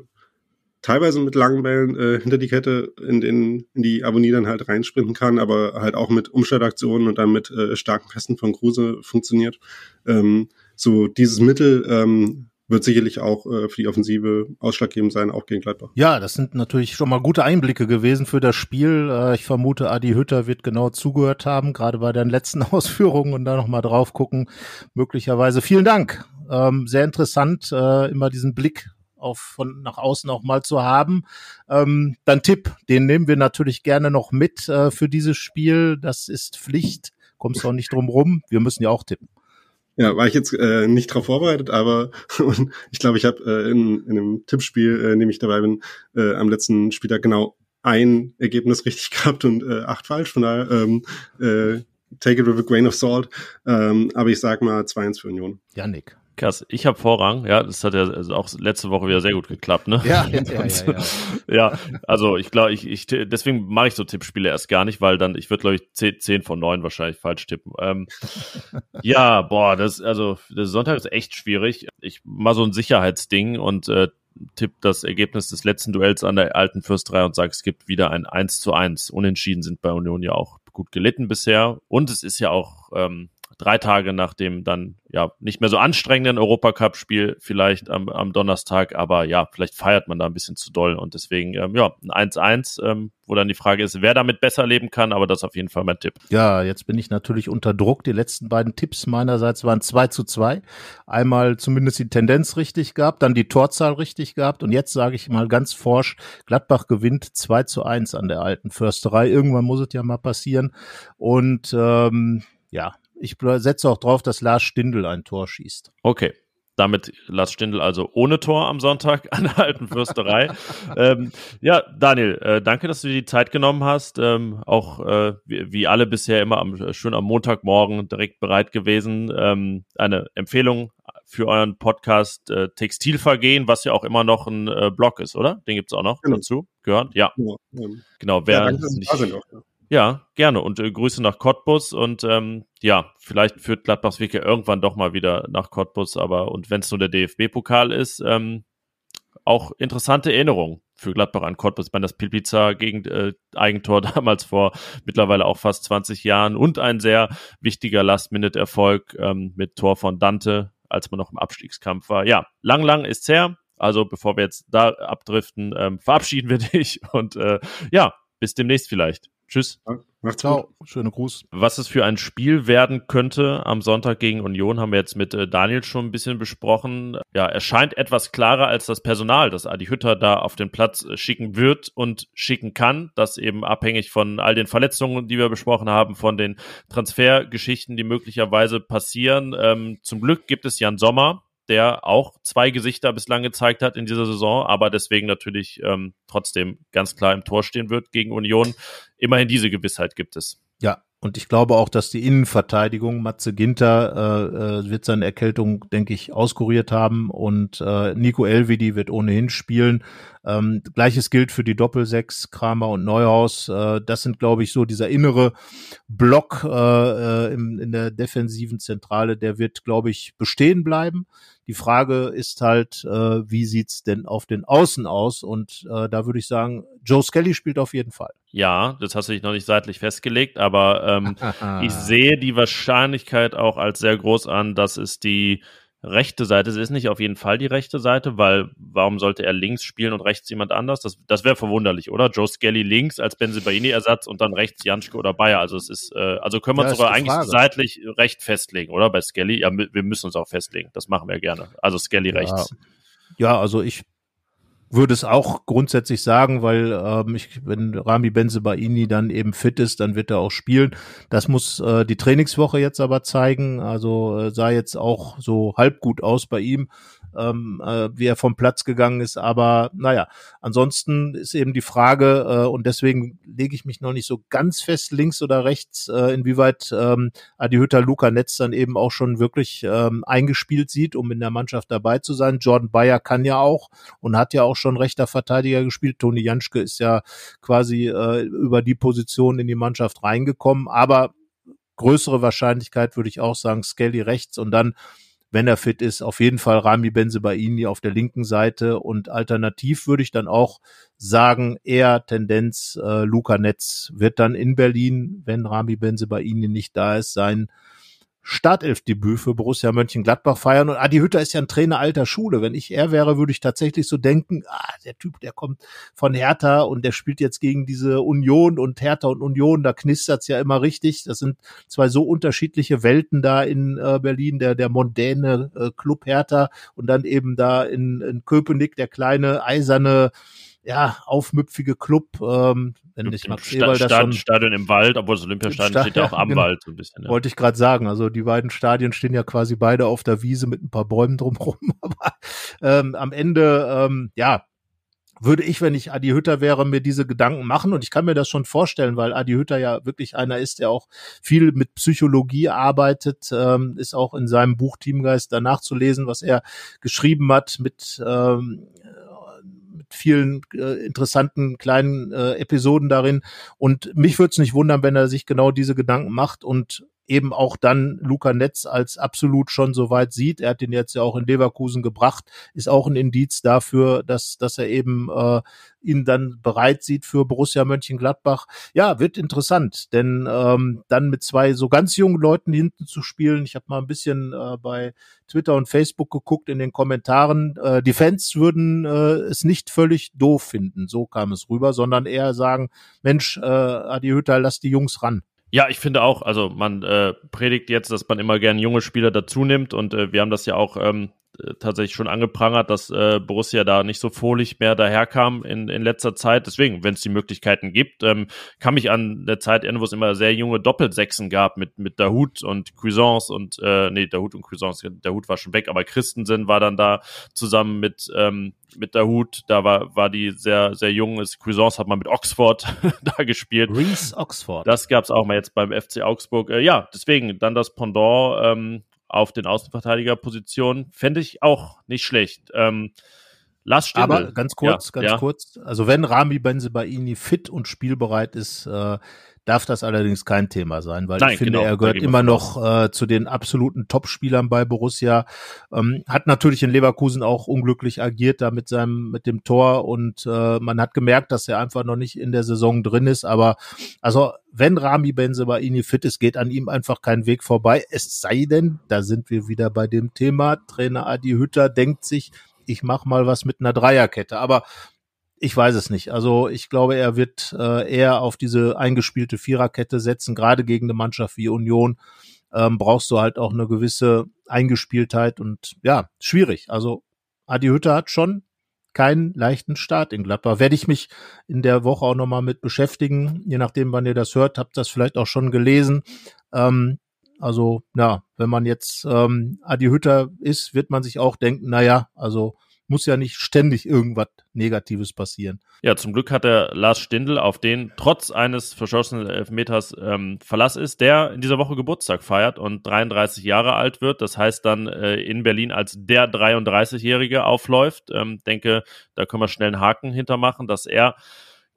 [0.82, 4.68] teilweise mit langen Bällen äh, hinter die Kette in, den, in die Abonnie dann halt
[4.68, 8.98] reinsprinten kann, aber halt auch mit Umschaltaktionen und dann mit äh, starken Pässen von Kruse
[9.02, 9.60] funktioniert.
[10.06, 15.46] Ähm, so dieses Mittel ähm, wird sicherlich auch äh, für die Offensive ausschlaggebend sein, auch
[15.46, 15.90] gegen Gladbach.
[15.96, 19.10] Ja, das sind natürlich schon mal gute Einblicke gewesen für das Spiel.
[19.10, 23.46] Äh, ich vermute, Adi Hütter wird genau zugehört haben, gerade bei den letzten Ausführungen und
[23.46, 24.50] da nochmal drauf gucken.
[24.94, 25.62] Möglicherweise.
[25.62, 26.26] Vielen Dank.
[26.50, 31.24] Ähm, sehr interessant, äh, immer diesen Blick auf von nach außen auch mal zu haben.
[31.70, 35.98] Ähm, dann Tipp, den nehmen wir natürlich gerne noch mit äh, für dieses Spiel.
[35.98, 37.12] Das ist Pflicht.
[37.38, 38.42] Kommst du auch nicht drum rum.
[38.50, 39.30] Wir müssen ja auch tippen.
[39.96, 42.12] Ja, war ich jetzt äh, nicht darauf vorbereitet, aber
[42.92, 45.82] ich glaube, ich habe äh, in, in einem Tippspiel, äh, in dem ich dabei bin,
[46.16, 50.32] äh, am letzten Spieltag genau ein Ergebnis richtig gehabt und äh, acht falsch.
[50.32, 51.04] Von daher ähm,
[51.40, 51.82] äh,
[52.20, 53.30] take it with a grain of salt.
[53.66, 55.60] Ähm, aber ich sag mal 2-1 für Union.
[55.76, 56.16] Janik.
[56.38, 59.48] Krass, ich habe Vorrang, ja, das hat ja also auch letzte Woche wieder sehr gut
[59.48, 60.00] geklappt, ne?
[60.06, 60.96] Ja, ja, ja, ja,
[61.48, 61.80] ja.
[62.08, 65.36] also ich glaube, ich, ich deswegen mache ich so Tippspiele erst gar nicht, weil dann,
[65.36, 67.74] ich würde, glaube ich, 10, 10 von 9 wahrscheinlich falsch tippen.
[67.82, 68.08] Ähm,
[69.02, 71.88] ja, boah, das, also der Sonntag ist echt schwierig.
[72.02, 74.10] Ich mal so ein Sicherheitsding und äh,
[74.56, 78.12] tipp das Ergebnis des letzten Duells an der alten Fürsterei und sage, es gibt wieder
[78.12, 79.10] ein 1 zu 1.
[79.10, 81.80] Unentschieden sind bei Union ja auch gut gelitten bisher.
[81.88, 85.78] Und es ist ja auch ähm, drei Tage nach dem dann ja nicht mehr so
[85.78, 90.72] anstrengenden Europacup-Spiel vielleicht am, am Donnerstag, aber ja, vielleicht feiert man da ein bisschen zu
[90.72, 94.42] doll und deswegen ähm, ja, ein 1-1, ähm, wo dann die Frage ist, wer damit
[94.42, 96.16] besser leben kann, aber das ist auf jeden Fall mein Tipp.
[96.30, 98.04] Ja, jetzt bin ich natürlich unter Druck.
[98.04, 100.62] Die letzten beiden Tipps meinerseits waren 2 zu 2.
[101.06, 105.30] Einmal zumindest die Tendenz richtig gehabt, dann die Torzahl richtig gehabt und jetzt sage ich
[105.30, 109.30] mal ganz forsch, Gladbach gewinnt 2 zu 1 an der alten Försterei.
[109.30, 110.74] Irgendwann muss es ja mal passieren
[111.18, 115.92] und ähm, ja, ich setze auch drauf, dass Lars Stindl ein Tor schießt.
[116.04, 116.34] Okay.
[116.76, 120.50] damit Lars Stindl also ohne Tor am Sonntag an der alten Fürsterei.
[120.96, 124.20] ähm, ja, Daniel, äh, danke, dass du dir die Zeit genommen hast.
[124.20, 129.34] Ähm, auch äh, wie, wie, alle bisher immer am, schön am Montagmorgen direkt bereit gewesen.
[129.36, 130.92] Ähm, eine Empfehlung
[131.26, 135.62] für euren Podcast äh, Textilvergehen, was ja auch immer noch ein äh, Blog ist, oder?
[135.68, 136.38] Den gibt's auch noch genau.
[136.38, 136.68] dazu.
[136.84, 137.14] Gehört?
[137.16, 137.34] Ja.
[137.36, 139.12] Genau, ähm, genau wer ja, danke, nicht,
[139.90, 140.28] ja.
[140.36, 144.82] Gerne und äh, Grüße nach Cottbus und ähm, ja, vielleicht führt Gladbachs Weg ja irgendwann
[144.82, 148.66] doch mal wieder nach Cottbus, aber und wenn es nur der DFB-Pokal ist, ähm,
[149.46, 151.88] auch interessante Erinnerungen für Gladbach an Cottbus.
[151.88, 154.74] Ich meine, das Pilpiza gegen äh, Eigentor damals vor
[155.06, 157.30] mittlerweile auch fast 20 Jahren und ein sehr
[157.62, 162.26] wichtiger Last-Minute-Erfolg ähm, mit Tor von Dante, als man noch im Abstiegskampf war.
[162.26, 163.58] Ja, lang, lang ist's her.
[163.78, 167.60] Also bevor wir jetzt da abdriften, ähm, verabschieden wir dich und äh,
[167.92, 169.30] ja, bis demnächst vielleicht.
[169.48, 169.82] Tschüss.
[169.88, 170.74] Ja, macht's Ciao.
[170.78, 170.90] Gut.
[170.90, 171.46] Schöne Gruß.
[171.52, 175.34] Was es für ein Spiel werden könnte am Sonntag gegen Union, haben wir jetzt mit
[175.34, 177.18] äh, Daniel schon ein bisschen besprochen.
[177.34, 181.06] Ja, er scheint etwas klarer als das Personal, das Adi Hütter da auf den Platz
[181.06, 183.12] äh, schicken wird und schicken kann.
[183.16, 186.58] Das eben abhängig von all den Verletzungen, die wir besprochen haben, von den
[186.90, 189.56] Transfergeschichten, die möglicherweise passieren.
[189.58, 194.06] Ähm, zum Glück gibt es Jan Sommer, der auch zwei Gesichter bislang gezeigt hat in
[194.06, 198.74] dieser Saison, aber deswegen natürlich ähm, trotzdem ganz klar im Tor stehen wird gegen Union.
[199.18, 200.62] Immerhin diese Gewissheit gibt es.
[200.80, 205.86] Ja, und ich glaube auch, dass die Innenverteidigung, Matze Ginter äh, äh, wird seine Erkältung,
[205.92, 210.04] denke ich, auskuriert haben und äh, Nico Elvedi wird ohnehin spielen.
[210.46, 213.68] Ähm, Gleiches gilt für die Doppelsechs, Kramer und Neuhaus.
[213.68, 215.54] Äh, das sind, glaube ich, so dieser innere
[216.08, 221.26] Block äh, äh in, in der defensiven Zentrale, der wird, glaube ich, bestehen bleiben.
[221.68, 225.44] Die Frage ist halt, äh, wie sieht's denn auf den Außen aus?
[225.44, 228.32] Und äh, da würde ich sagen, Joe Skelly spielt auf jeden Fall.
[228.52, 231.36] Ja, das hast du dich noch nicht seitlich festgelegt, aber ähm,
[231.84, 235.62] ich sehe die Wahrscheinlichkeit auch als sehr groß an, dass es die
[236.04, 236.70] rechte Seite.
[236.70, 240.14] Es ist nicht auf jeden Fall die rechte Seite, weil warum sollte er links spielen
[240.14, 241.02] und rechts jemand anders?
[241.02, 242.30] Das, das wäre verwunderlich, oder?
[242.30, 245.60] Joe Skelly links als Benzibaini-Ersatz und dann rechts Janschke oder Bayer.
[245.60, 249.10] Also es ist, äh, also können wir ja, uns sogar eigentlich seitlich recht festlegen, oder?
[249.10, 249.60] Bei Skelly.
[249.62, 250.90] Ja, wir müssen uns auch festlegen.
[250.94, 251.70] Das machen wir gerne.
[251.82, 252.40] Also Skelly ja.
[252.40, 252.76] rechts.
[253.38, 254.04] Ja, also ich
[254.90, 260.00] würde es auch grundsätzlich sagen, weil ähm, ich, wenn Rami Benzebaini dann eben fit ist,
[260.00, 260.96] dann wird er auch spielen.
[261.30, 263.80] Das muss äh, die Trainingswoche jetzt aber zeigen.
[263.80, 266.90] Also äh, sah jetzt auch so halb gut aus bei ihm
[267.38, 269.38] ähm, äh, wie er vom Platz gegangen ist.
[269.38, 270.28] Aber naja,
[270.62, 274.82] ansonsten ist eben die Frage, äh, und deswegen lege ich mich noch nicht so ganz
[274.82, 279.40] fest links oder rechts, äh, inwieweit ähm, Adi Hütter Luca Netz dann eben auch schon
[279.40, 282.60] wirklich ähm, eingespielt sieht, um in der Mannschaft dabei zu sein.
[282.60, 286.20] Jordan Bayer kann ja auch und hat ja auch schon rechter Verteidiger gespielt.
[286.20, 287.22] Toni Janschke ist ja
[287.62, 290.88] quasi äh, über die Position in die Mannschaft reingekommen.
[290.88, 291.34] Aber
[291.98, 294.94] größere Wahrscheinlichkeit würde ich auch sagen, Skelly rechts und dann
[295.52, 299.00] wenn er fit ist, auf jeden Fall Rami Benzebaini auf der linken Seite.
[299.00, 300.80] Und alternativ würde ich dann auch
[301.18, 307.18] sagen, eher Tendenz äh, Luca Netz wird dann in Berlin, wenn Rami Benzebaini nicht da
[307.18, 307.70] ist, sein
[308.50, 310.88] Startelfdebüt für Borussia Mönchengladbach feiern.
[310.88, 312.62] Und Adi Hütter ist ja ein Trainer alter Schule.
[312.62, 315.82] Wenn ich er wäre, würde ich tatsächlich so denken, ah, der Typ, der kommt
[316.16, 320.48] von Hertha und der spielt jetzt gegen diese Union und Hertha und Union, da knistert's
[320.48, 321.26] ja immer richtig.
[321.26, 321.58] Das sind
[321.90, 327.08] zwei so unterschiedliche Welten da in äh, Berlin, der, der mondäne äh, Club Hertha und
[327.08, 330.32] dann eben da in, in Köpenick der kleine eiserne
[330.88, 334.32] ja, aufmüpfige Club, ähm, wenn ich Max Sta Eberl das schon...
[334.32, 337.24] Stadion im Wald, obwohl das Olympiastadion steht ja auch am genau, Wald so ein bisschen.
[337.24, 337.30] Ja.
[337.30, 340.66] Wollte ich gerade sagen, also die beiden Stadien stehen ja quasi beide auf der Wiese
[340.66, 342.36] mit ein paar Bäumen drumherum, aber
[342.82, 344.64] ähm, am Ende, ähm, ja,
[345.42, 347.94] würde ich, wenn ich Adi Hütter wäre, mir diese Gedanken machen.
[347.94, 350.90] Und ich kann mir das schon vorstellen, weil Adi Hütter ja wirklich einer ist, der
[350.90, 351.08] auch
[351.42, 356.42] viel mit Psychologie arbeitet, ähm, ist auch in seinem Buch Teamgeist danach zu lesen, was
[356.42, 356.64] er
[357.02, 358.88] geschrieben hat mit ähm,
[360.10, 363.42] vielen äh, interessanten kleinen äh, Episoden darin.
[363.78, 367.54] Und mich würde es nicht wundern, wenn er sich genau diese Gedanken macht und eben
[367.54, 370.62] auch dann Luca Netz als absolut schon so weit sieht.
[370.62, 374.58] Er hat ihn jetzt ja auch in Leverkusen gebracht, ist auch ein Indiz dafür, dass,
[374.58, 375.62] dass er eben äh,
[376.02, 378.68] ihn dann bereit sieht für Borussia Mönchengladbach.
[378.94, 383.64] Ja, wird interessant, denn ähm, dann mit zwei so ganz jungen Leuten hinten zu spielen.
[383.64, 385.14] Ich habe mal ein bisschen äh, bei
[385.48, 387.76] Twitter und Facebook geguckt in den Kommentaren.
[387.82, 392.26] Äh, die Fans würden äh, es nicht völlig doof finden, so kam es rüber, sondern
[392.26, 392.90] eher sagen,
[393.22, 395.44] Mensch, äh, Adi Hütter, lass die Jungs ran.
[395.70, 399.32] Ja, ich finde auch, also man äh, predigt jetzt, dass man immer gerne junge Spieler
[399.32, 401.32] dazu nimmt und äh, wir haben das ja auch ähm,
[401.80, 406.36] tatsächlich schon angeprangert, dass äh, Borussia da nicht so fohlig mehr daherkam in, in letzter
[406.36, 406.68] Zeit.
[406.68, 408.48] Deswegen, wenn es die Möglichkeiten gibt, ähm,
[408.80, 412.20] kann mich an der Zeit erinnern, wo es immer sehr junge Doppelsechsen gab mit, mit
[412.20, 416.68] Dahut und Cuisance und, äh, nee, Dahut und Cuisance, Dahut war schon weg, aber Christensen
[416.68, 417.22] war dann da
[417.54, 421.40] zusammen mit, ähm, mit Dahut, da war, war die sehr, sehr jung.
[421.40, 422.86] Ist Cuisance hat man mit Oxford
[423.22, 423.90] da gespielt.
[423.94, 424.88] Reese Oxford.
[424.88, 426.70] Das gab's auch mal jetzt beim FC Augsburg.
[426.70, 432.72] Äh, ja, deswegen dann das Pendant ähm, auf den Außenverteidigerpositionen fände ich auch nicht schlecht.
[432.74, 433.12] Ähm,
[433.84, 434.24] Lars Stindl.
[434.24, 435.38] Aber ganz kurz, ja, ganz ja.
[435.38, 435.80] kurz.
[435.84, 439.18] Also wenn Rami Benzebaini fit und spielbereit ist, äh,
[439.68, 442.84] darf das allerdings kein Thema sein, weil Nein, ich finde, genau, er gehört immer noch
[442.84, 445.46] äh, zu den absoluten Top-Spielern bei Borussia.
[445.92, 450.46] Ähm, hat natürlich in Leverkusen auch unglücklich agiert da mit seinem, mit dem Tor und
[450.46, 453.44] äh, man hat gemerkt, dass er einfach noch nicht in der Saison drin ist.
[453.44, 453.76] Aber
[454.22, 458.06] also wenn Rami Benzebaini fit ist, geht an ihm einfach kein Weg vorbei.
[458.10, 460.78] Es sei denn, da sind wir wieder bei dem Thema.
[460.88, 462.52] Trainer Adi Hütter denkt sich,
[462.86, 464.60] ich mach mal was mit einer Dreierkette.
[464.60, 464.84] Aber
[465.60, 466.32] ich weiß es nicht.
[466.32, 470.56] Also ich glaube, er wird äh, eher auf diese eingespielte Viererkette setzen.
[470.56, 472.18] Gerade gegen eine Mannschaft wie Union
[472.74, 476.86] ähm, brauchst du halt auch eine gewisse Eingespieltheit und ja, schwierig.
[476.90, 477.24] Also
[477.66, 478.64] Adi Hütter hat schon
[479.14, 480.80] keinen leichten Start in Gladbach.
[480.80, 481.30] Werde ich mich
[481.68, 483.64] in der Woche auch nochmal mit beschäftigen.
[483.66, 486.22] Je nachdem, wann ihr das hört, habt das vielleicht auch schon gelesen.
[486.72, 487.18] Ähm,
[487.60, 492.02] also, ja, wenn man jetzt ähm, Adi Hütter ist, wird man sich auch denken, na
[492.02, 492.76] ja, also
[493.08, 495.80] muss ja nicht ständig irgendwas Negatives passieren.
[496.02, 500.96] Ja, zum Glück hat der Lars Stindl, auf den trotz eines verschossenen Elfmeters ähm, Verlass
[500.96, 504.42] ist, der in dieser Woche Geburtstag feiert und 33 Jahre alt wird.
[504.42, 508.30] Das heißt dann äh, in Berlin als der 33-Jährige aufläuft.
[508.32, 509.04] Ähm, denke,
[509.36, 511.36] da können wir schnell einen Haken hintermachen, dass er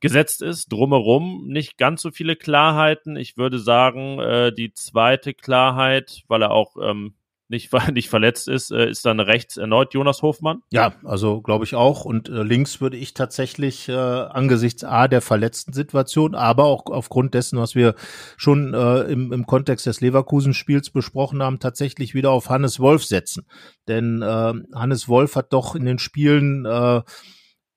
[0.00, 0.72] gesetzt ist.
[0.72, 3.16] Drumherum nicht ganz so viele Klarheiten.
[3.16, 7.14] Ich würde sagen, äh, die zweite Klarheit, weil er auch ähm,
[7.50, 10.62] nicht, nicht verletzt ist, äh, ist dann rechts erneut Jonas Hofmann?
[10.70, 12.04] Ja, also glaube ich auch.
[12.04, 17.34] Und äh, links würde ich tatsächlich äh, angesichts A der verletzten Situation, aber auch aufgrund
[17.34, 17.94] dessen, was wir
[18.36, 23.46] schon äh, im, im Kontext des Leverkusen-Spiels besprochen haben, tatsächlich wieder auf Hannes Wolf setzen.
[23.88, 27.02] Denn äh, Hannes Wolf hat doch in den Spielen äh,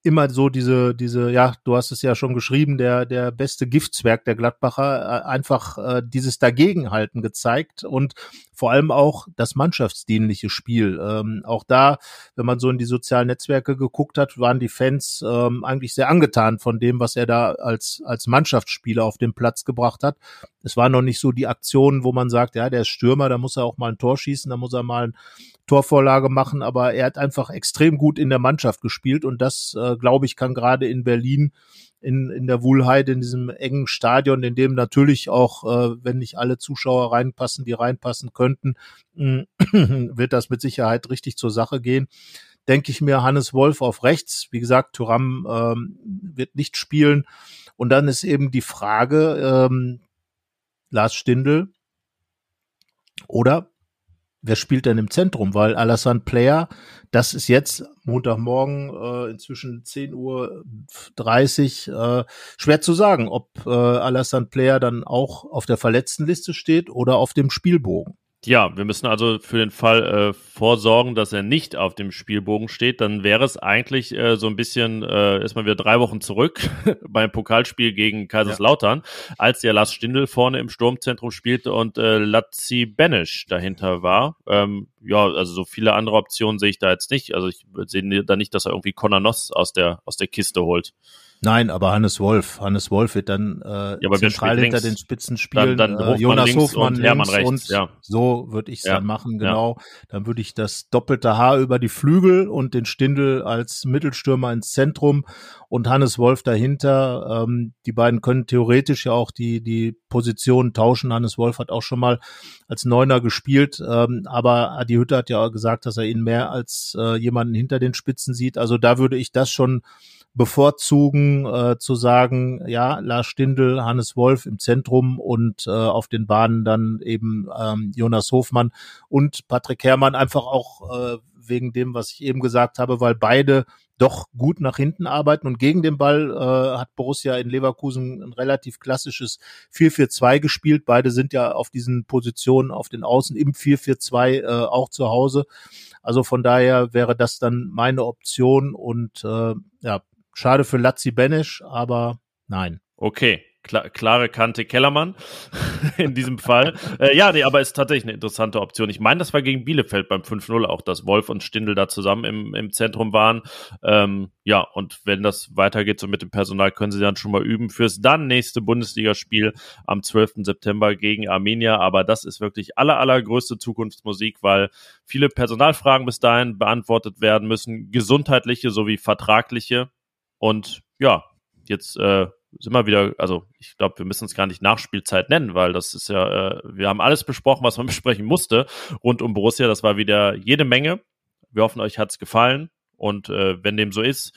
[0.03, 4.25] immer so diese, diese, ja, du hast es ja schon geschrieben, der, der beste Giftzwerg
[4.25, 8.13] der Gladbacher, äh, einfach äh, dieses Dagegenhalten gezeigt und
[8.53, 10.99] vor allem auch das mannschaftsdienliche Spiel.
[11.01, 11.97] Ähm, auch da,
[12.35, 16.09] wenn man so in die sozialen Netzwerke geguckt hat, waren die Fans ähm, eigentlich sehr
[16.09, 20.17] angetan von dem, was er da als, als Mannschaftsspieler auf den Platz gebracht hat.
[20.64, 23.38] Es war noch nicht so die Aktionen, wo man sagt, ja, der ist Stürmer, da
[23.38, 25.18] muss er auch mal ein Tor schießen, da muss er mal ein
[25.68, 29.95] Torvorlage machen, aber er hat einfach extrem gut in der Mannschaft gespielt und das, äh,
[29.97, 31.51] glaube ich, kann gerade in Berlin
[32.03, 36.38] in, in der Wuhlheide, in diesem engen Stadion, in dem natürlich auch, äh, wenn nicht
[36.38, 38.76] alle Zuschauer reinpassen, die reinpassen könnten,
[39.16, 42.07] wird das mit Sicherheit richtig zur Sache gehen.
[42.68, 44.47] Denke ich mir, Hannes Wolf auf rechts.
[44.51, 45.99] Wie gesagt, Thuram ähm,
[46.36, 47.26] wird nicht spielen.
[47.76, 49.99] Und dann ist eben die Frage, ähm,
[50.93, 51.73] Lars Stindl
[53.27, 53.71] oder
[54.41, 55.53] wer spielt denn im Zentrum?
[55.53, 56.69] Weil Alassane Player,
[57.11, 60.63] das ist jetzt Montagmorgen äh, inzwischen 10 Uhr
[61.15, 62.23] 30, äh,
[62.57, 67.33] schwer zu sagen, ob äh, Alassane Player dann auch auf der Verletztenliste steht oder auf
[67.33, 68.17] dem Spielbogen.
[68.45, 72.67] Ja, wir müssen also für den Fall äh, vorsorgen, dass er nicht auf dem Spielbogen
[72.67, 72.99] steht.
[72.99, 76.69] Dann wäre es eigentlich äh, so ein bisschen, äh, ist man wieder drei Wochen zurück
[77.07, 79.35] beim Pokalspiel gegen Kaiserslautern, ja.
[79.37, 84.37] als der Lars Stindl vorne im Sturmzentrum spielte und äh, Lazzi Benisch dahinter war.
[84.47, 87.33] Ähm, ja, also so viele andere Optionen sehe ich da jetzt nicht.
[87.35, 90.63] Also ich sehe da nicht, dass er irgendwie Conor Noss aus der, aus der Kiste
[90.63, 90.93] holt.
[91.43, 92.61] Nein, aber Hannes Wolf.
[92.61, 95.77] Hannes Wolf wird dann äh, ja, zentral hinter den Spitzen spielen.
[95.77, 97.49] Dann, dann äh, Jonas Hofmann und Hermann rechts.
[97.49, 97.89] Und ja.
[98.01, 98.95] So würde ich es ja.
[98.95, 99.77] dann machen, genau.
[100.07, 104.71] Dann würde ich das doppelte Haar über die Flügel und den Stindel als Mittelstürmer ins
[104.71, 105.25] Zentrum
[105.67, 107.43] und Hannes Wolf dahinter.
[107.47, 111.11] Ähm, die beiden können theoretisch ja auch die, die Positionen tauschen.
[111.11, 112.19] Hannes Wolf hat auch schon mal
[112.67, 116.51] als Neuner gespielt, ähm, aber Adi Hütte hat ja auch gesagt, dass er ihn mehr
[116.51, 118.57] als äh, jemanden hinter den Spitzen sieht.
[118.57, 119.81] Also da würde ich das schon
[120.36, 126.25] bevorzugen, äh, zu sagen, ja, Lars Stindl, Hannes Wolf im Zentrum und äh, auf den
[126.25, 128.71] Bahnen dann eben ähm, Jonas Hofmann
[129.09, 131.17] und Patrick Herrmann einfach auch äh,
[131.47, 133.65] wegen dem, was ich eben gesagt habe, weil beide
[133.99, 138.34] doch gut nach hinten arbeiten und gegen den Ball äh, hat Borussia in Leverkusen ein
[138.34, 139.38] relativ klassisches
[139.73, 140.84] 4-4-2 gespielt.
[140.85, 145.45] Beide sind ja auf diesen Positionen auf den Außen im 4-4-2 äh, auch zu Hause.
[146.01, 150.01] Also von daher wäre das dann meine Option und äh, ja,
[150.34, 152.81] Schade für Lazzi Benesch, aber nein.
[152.97, 153.43] Okay.
[153.64, 155.15] klar, klare Kante Kellermann
[155.97, 156.73] in diesem Fall.
[156.99, 158.89] Äh, ja, nee, aber ist tatsächlich eine interessante Option.
[158.89, 162.26] Ich meine, das war gegen Bielefeld beim 5-0 auch, dass Wolf und Stindl da zusammen
[162.26, 163.41] im, im Zentrum waren.
[163.81, 167.45] Ähm, ja, und wenn das weitergeht so mit dem Personal, können sie dann schon mal
[167.45, 169.53] üben fürs dann nächste Bundesligaspiel
[169.85, 170.34] am 12.
[170.43, 171.77] September gegen Arminia.
[171.77, 174.69] Aber das ist wirklich aller, allergrößte Zukunftsmusik, weil
[175.05, 179.89] viele Personalfragen bis dahin beantwortet werden müssen, gesundheitliche sowie vertragliche.
[180.44, 181.24] Und ja,
[181.70, 182.28] jetzt äh,
[182.60, 185.94] sind wir wieder, also ich glaube, wir müssen es gar nicht Nachspielzeit nennen, weil das
[185.94, 188.65] ist ja, äh, wir haben alles besprochen, was man besprechen musste
[189.02, 189.70] rund um Borussia.
[189.70, 190.99] Das war wieder jede Menge.
[191.49, 192.70] Wir hoffen, euch hat's gefallen.
[192.98, 194.34] Und äh, wenn dem so ist,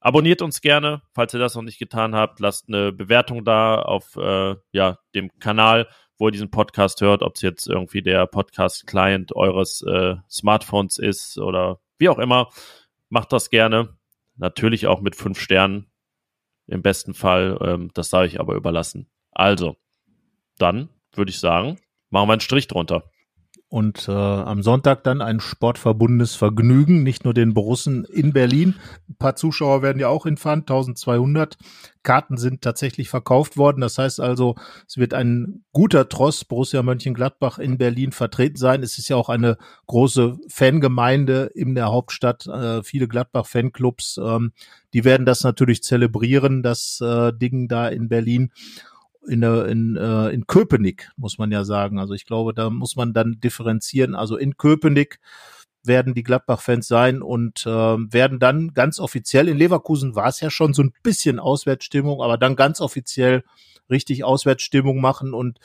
[0.00, 2.40] abonniert uns gerne, falls ihr das noch nicht getan habt.
[2.40, 7.34] Lasst eine Bewertung da auf äh, ja, dem Kanal, wo ihr diesen Podcast hört, ob
[7.34, 12.48] es jetzt irgendwie der Podcast-Client eures äh, Smartphones ist oder wie auch immer.
[13.10, 13.98] Macht das gerne.
[14.36, 15.90] Natürlich auch mit fünf Sternen
[16.66, 17.58] im besten Fall.
[17.60, 19.10] Ähm, das sage ich aber überlassen.
[19.30, 19.76] Also,
[20.58, 21.78] dann würde ich sagen,
[22.10, 23.10] machen wir einen Strich drunter.
[23.74, 28.76] Und äh, am Sonntag dann ein sportverbundenes Vergnügen, nicht nur den Borussen in Berlin.
[29.08, 31.56] Ein paar Zuschauer werden ja auch hinfahren, 1200.
[32.04, 33.80] Karten sind tatsächlich verkauft worden.
[33.80, 34.54] Das heißt also,
[34.86, 38.84] es wird ein guter Tross Borussia Mönchengladbach in Berlin vertreten sein.
[38.84, 44.20] Es ist ja auch eine große Fangemeinde in der Hauptstadt, äh, viele Gladbach-Fanclubs.
[44.24, 44.52] Ähm,
[44.92, 48.52] die werden das natürlich zelebrieren, das äh, Ding da in Berlin
[49.28, 51.98] in, in, äh, in Köpenick, muss man ja sagen.
[51.98, 54.14] Also ich glaube, da muss man dann differenzieren.
[54.14, 55.18] Also in Köpenick
[55.82, 60.50] werden die Gladbach-Fans sein und äh, werden dann ganz offiziell, in Leverkusen war es ja
[60.50, 63.44] schon so ein bisschen Auswärtsstimmung, aber dann ganz offiziell
[63.90, 65.58] richtig Auswärtsstimmung machen und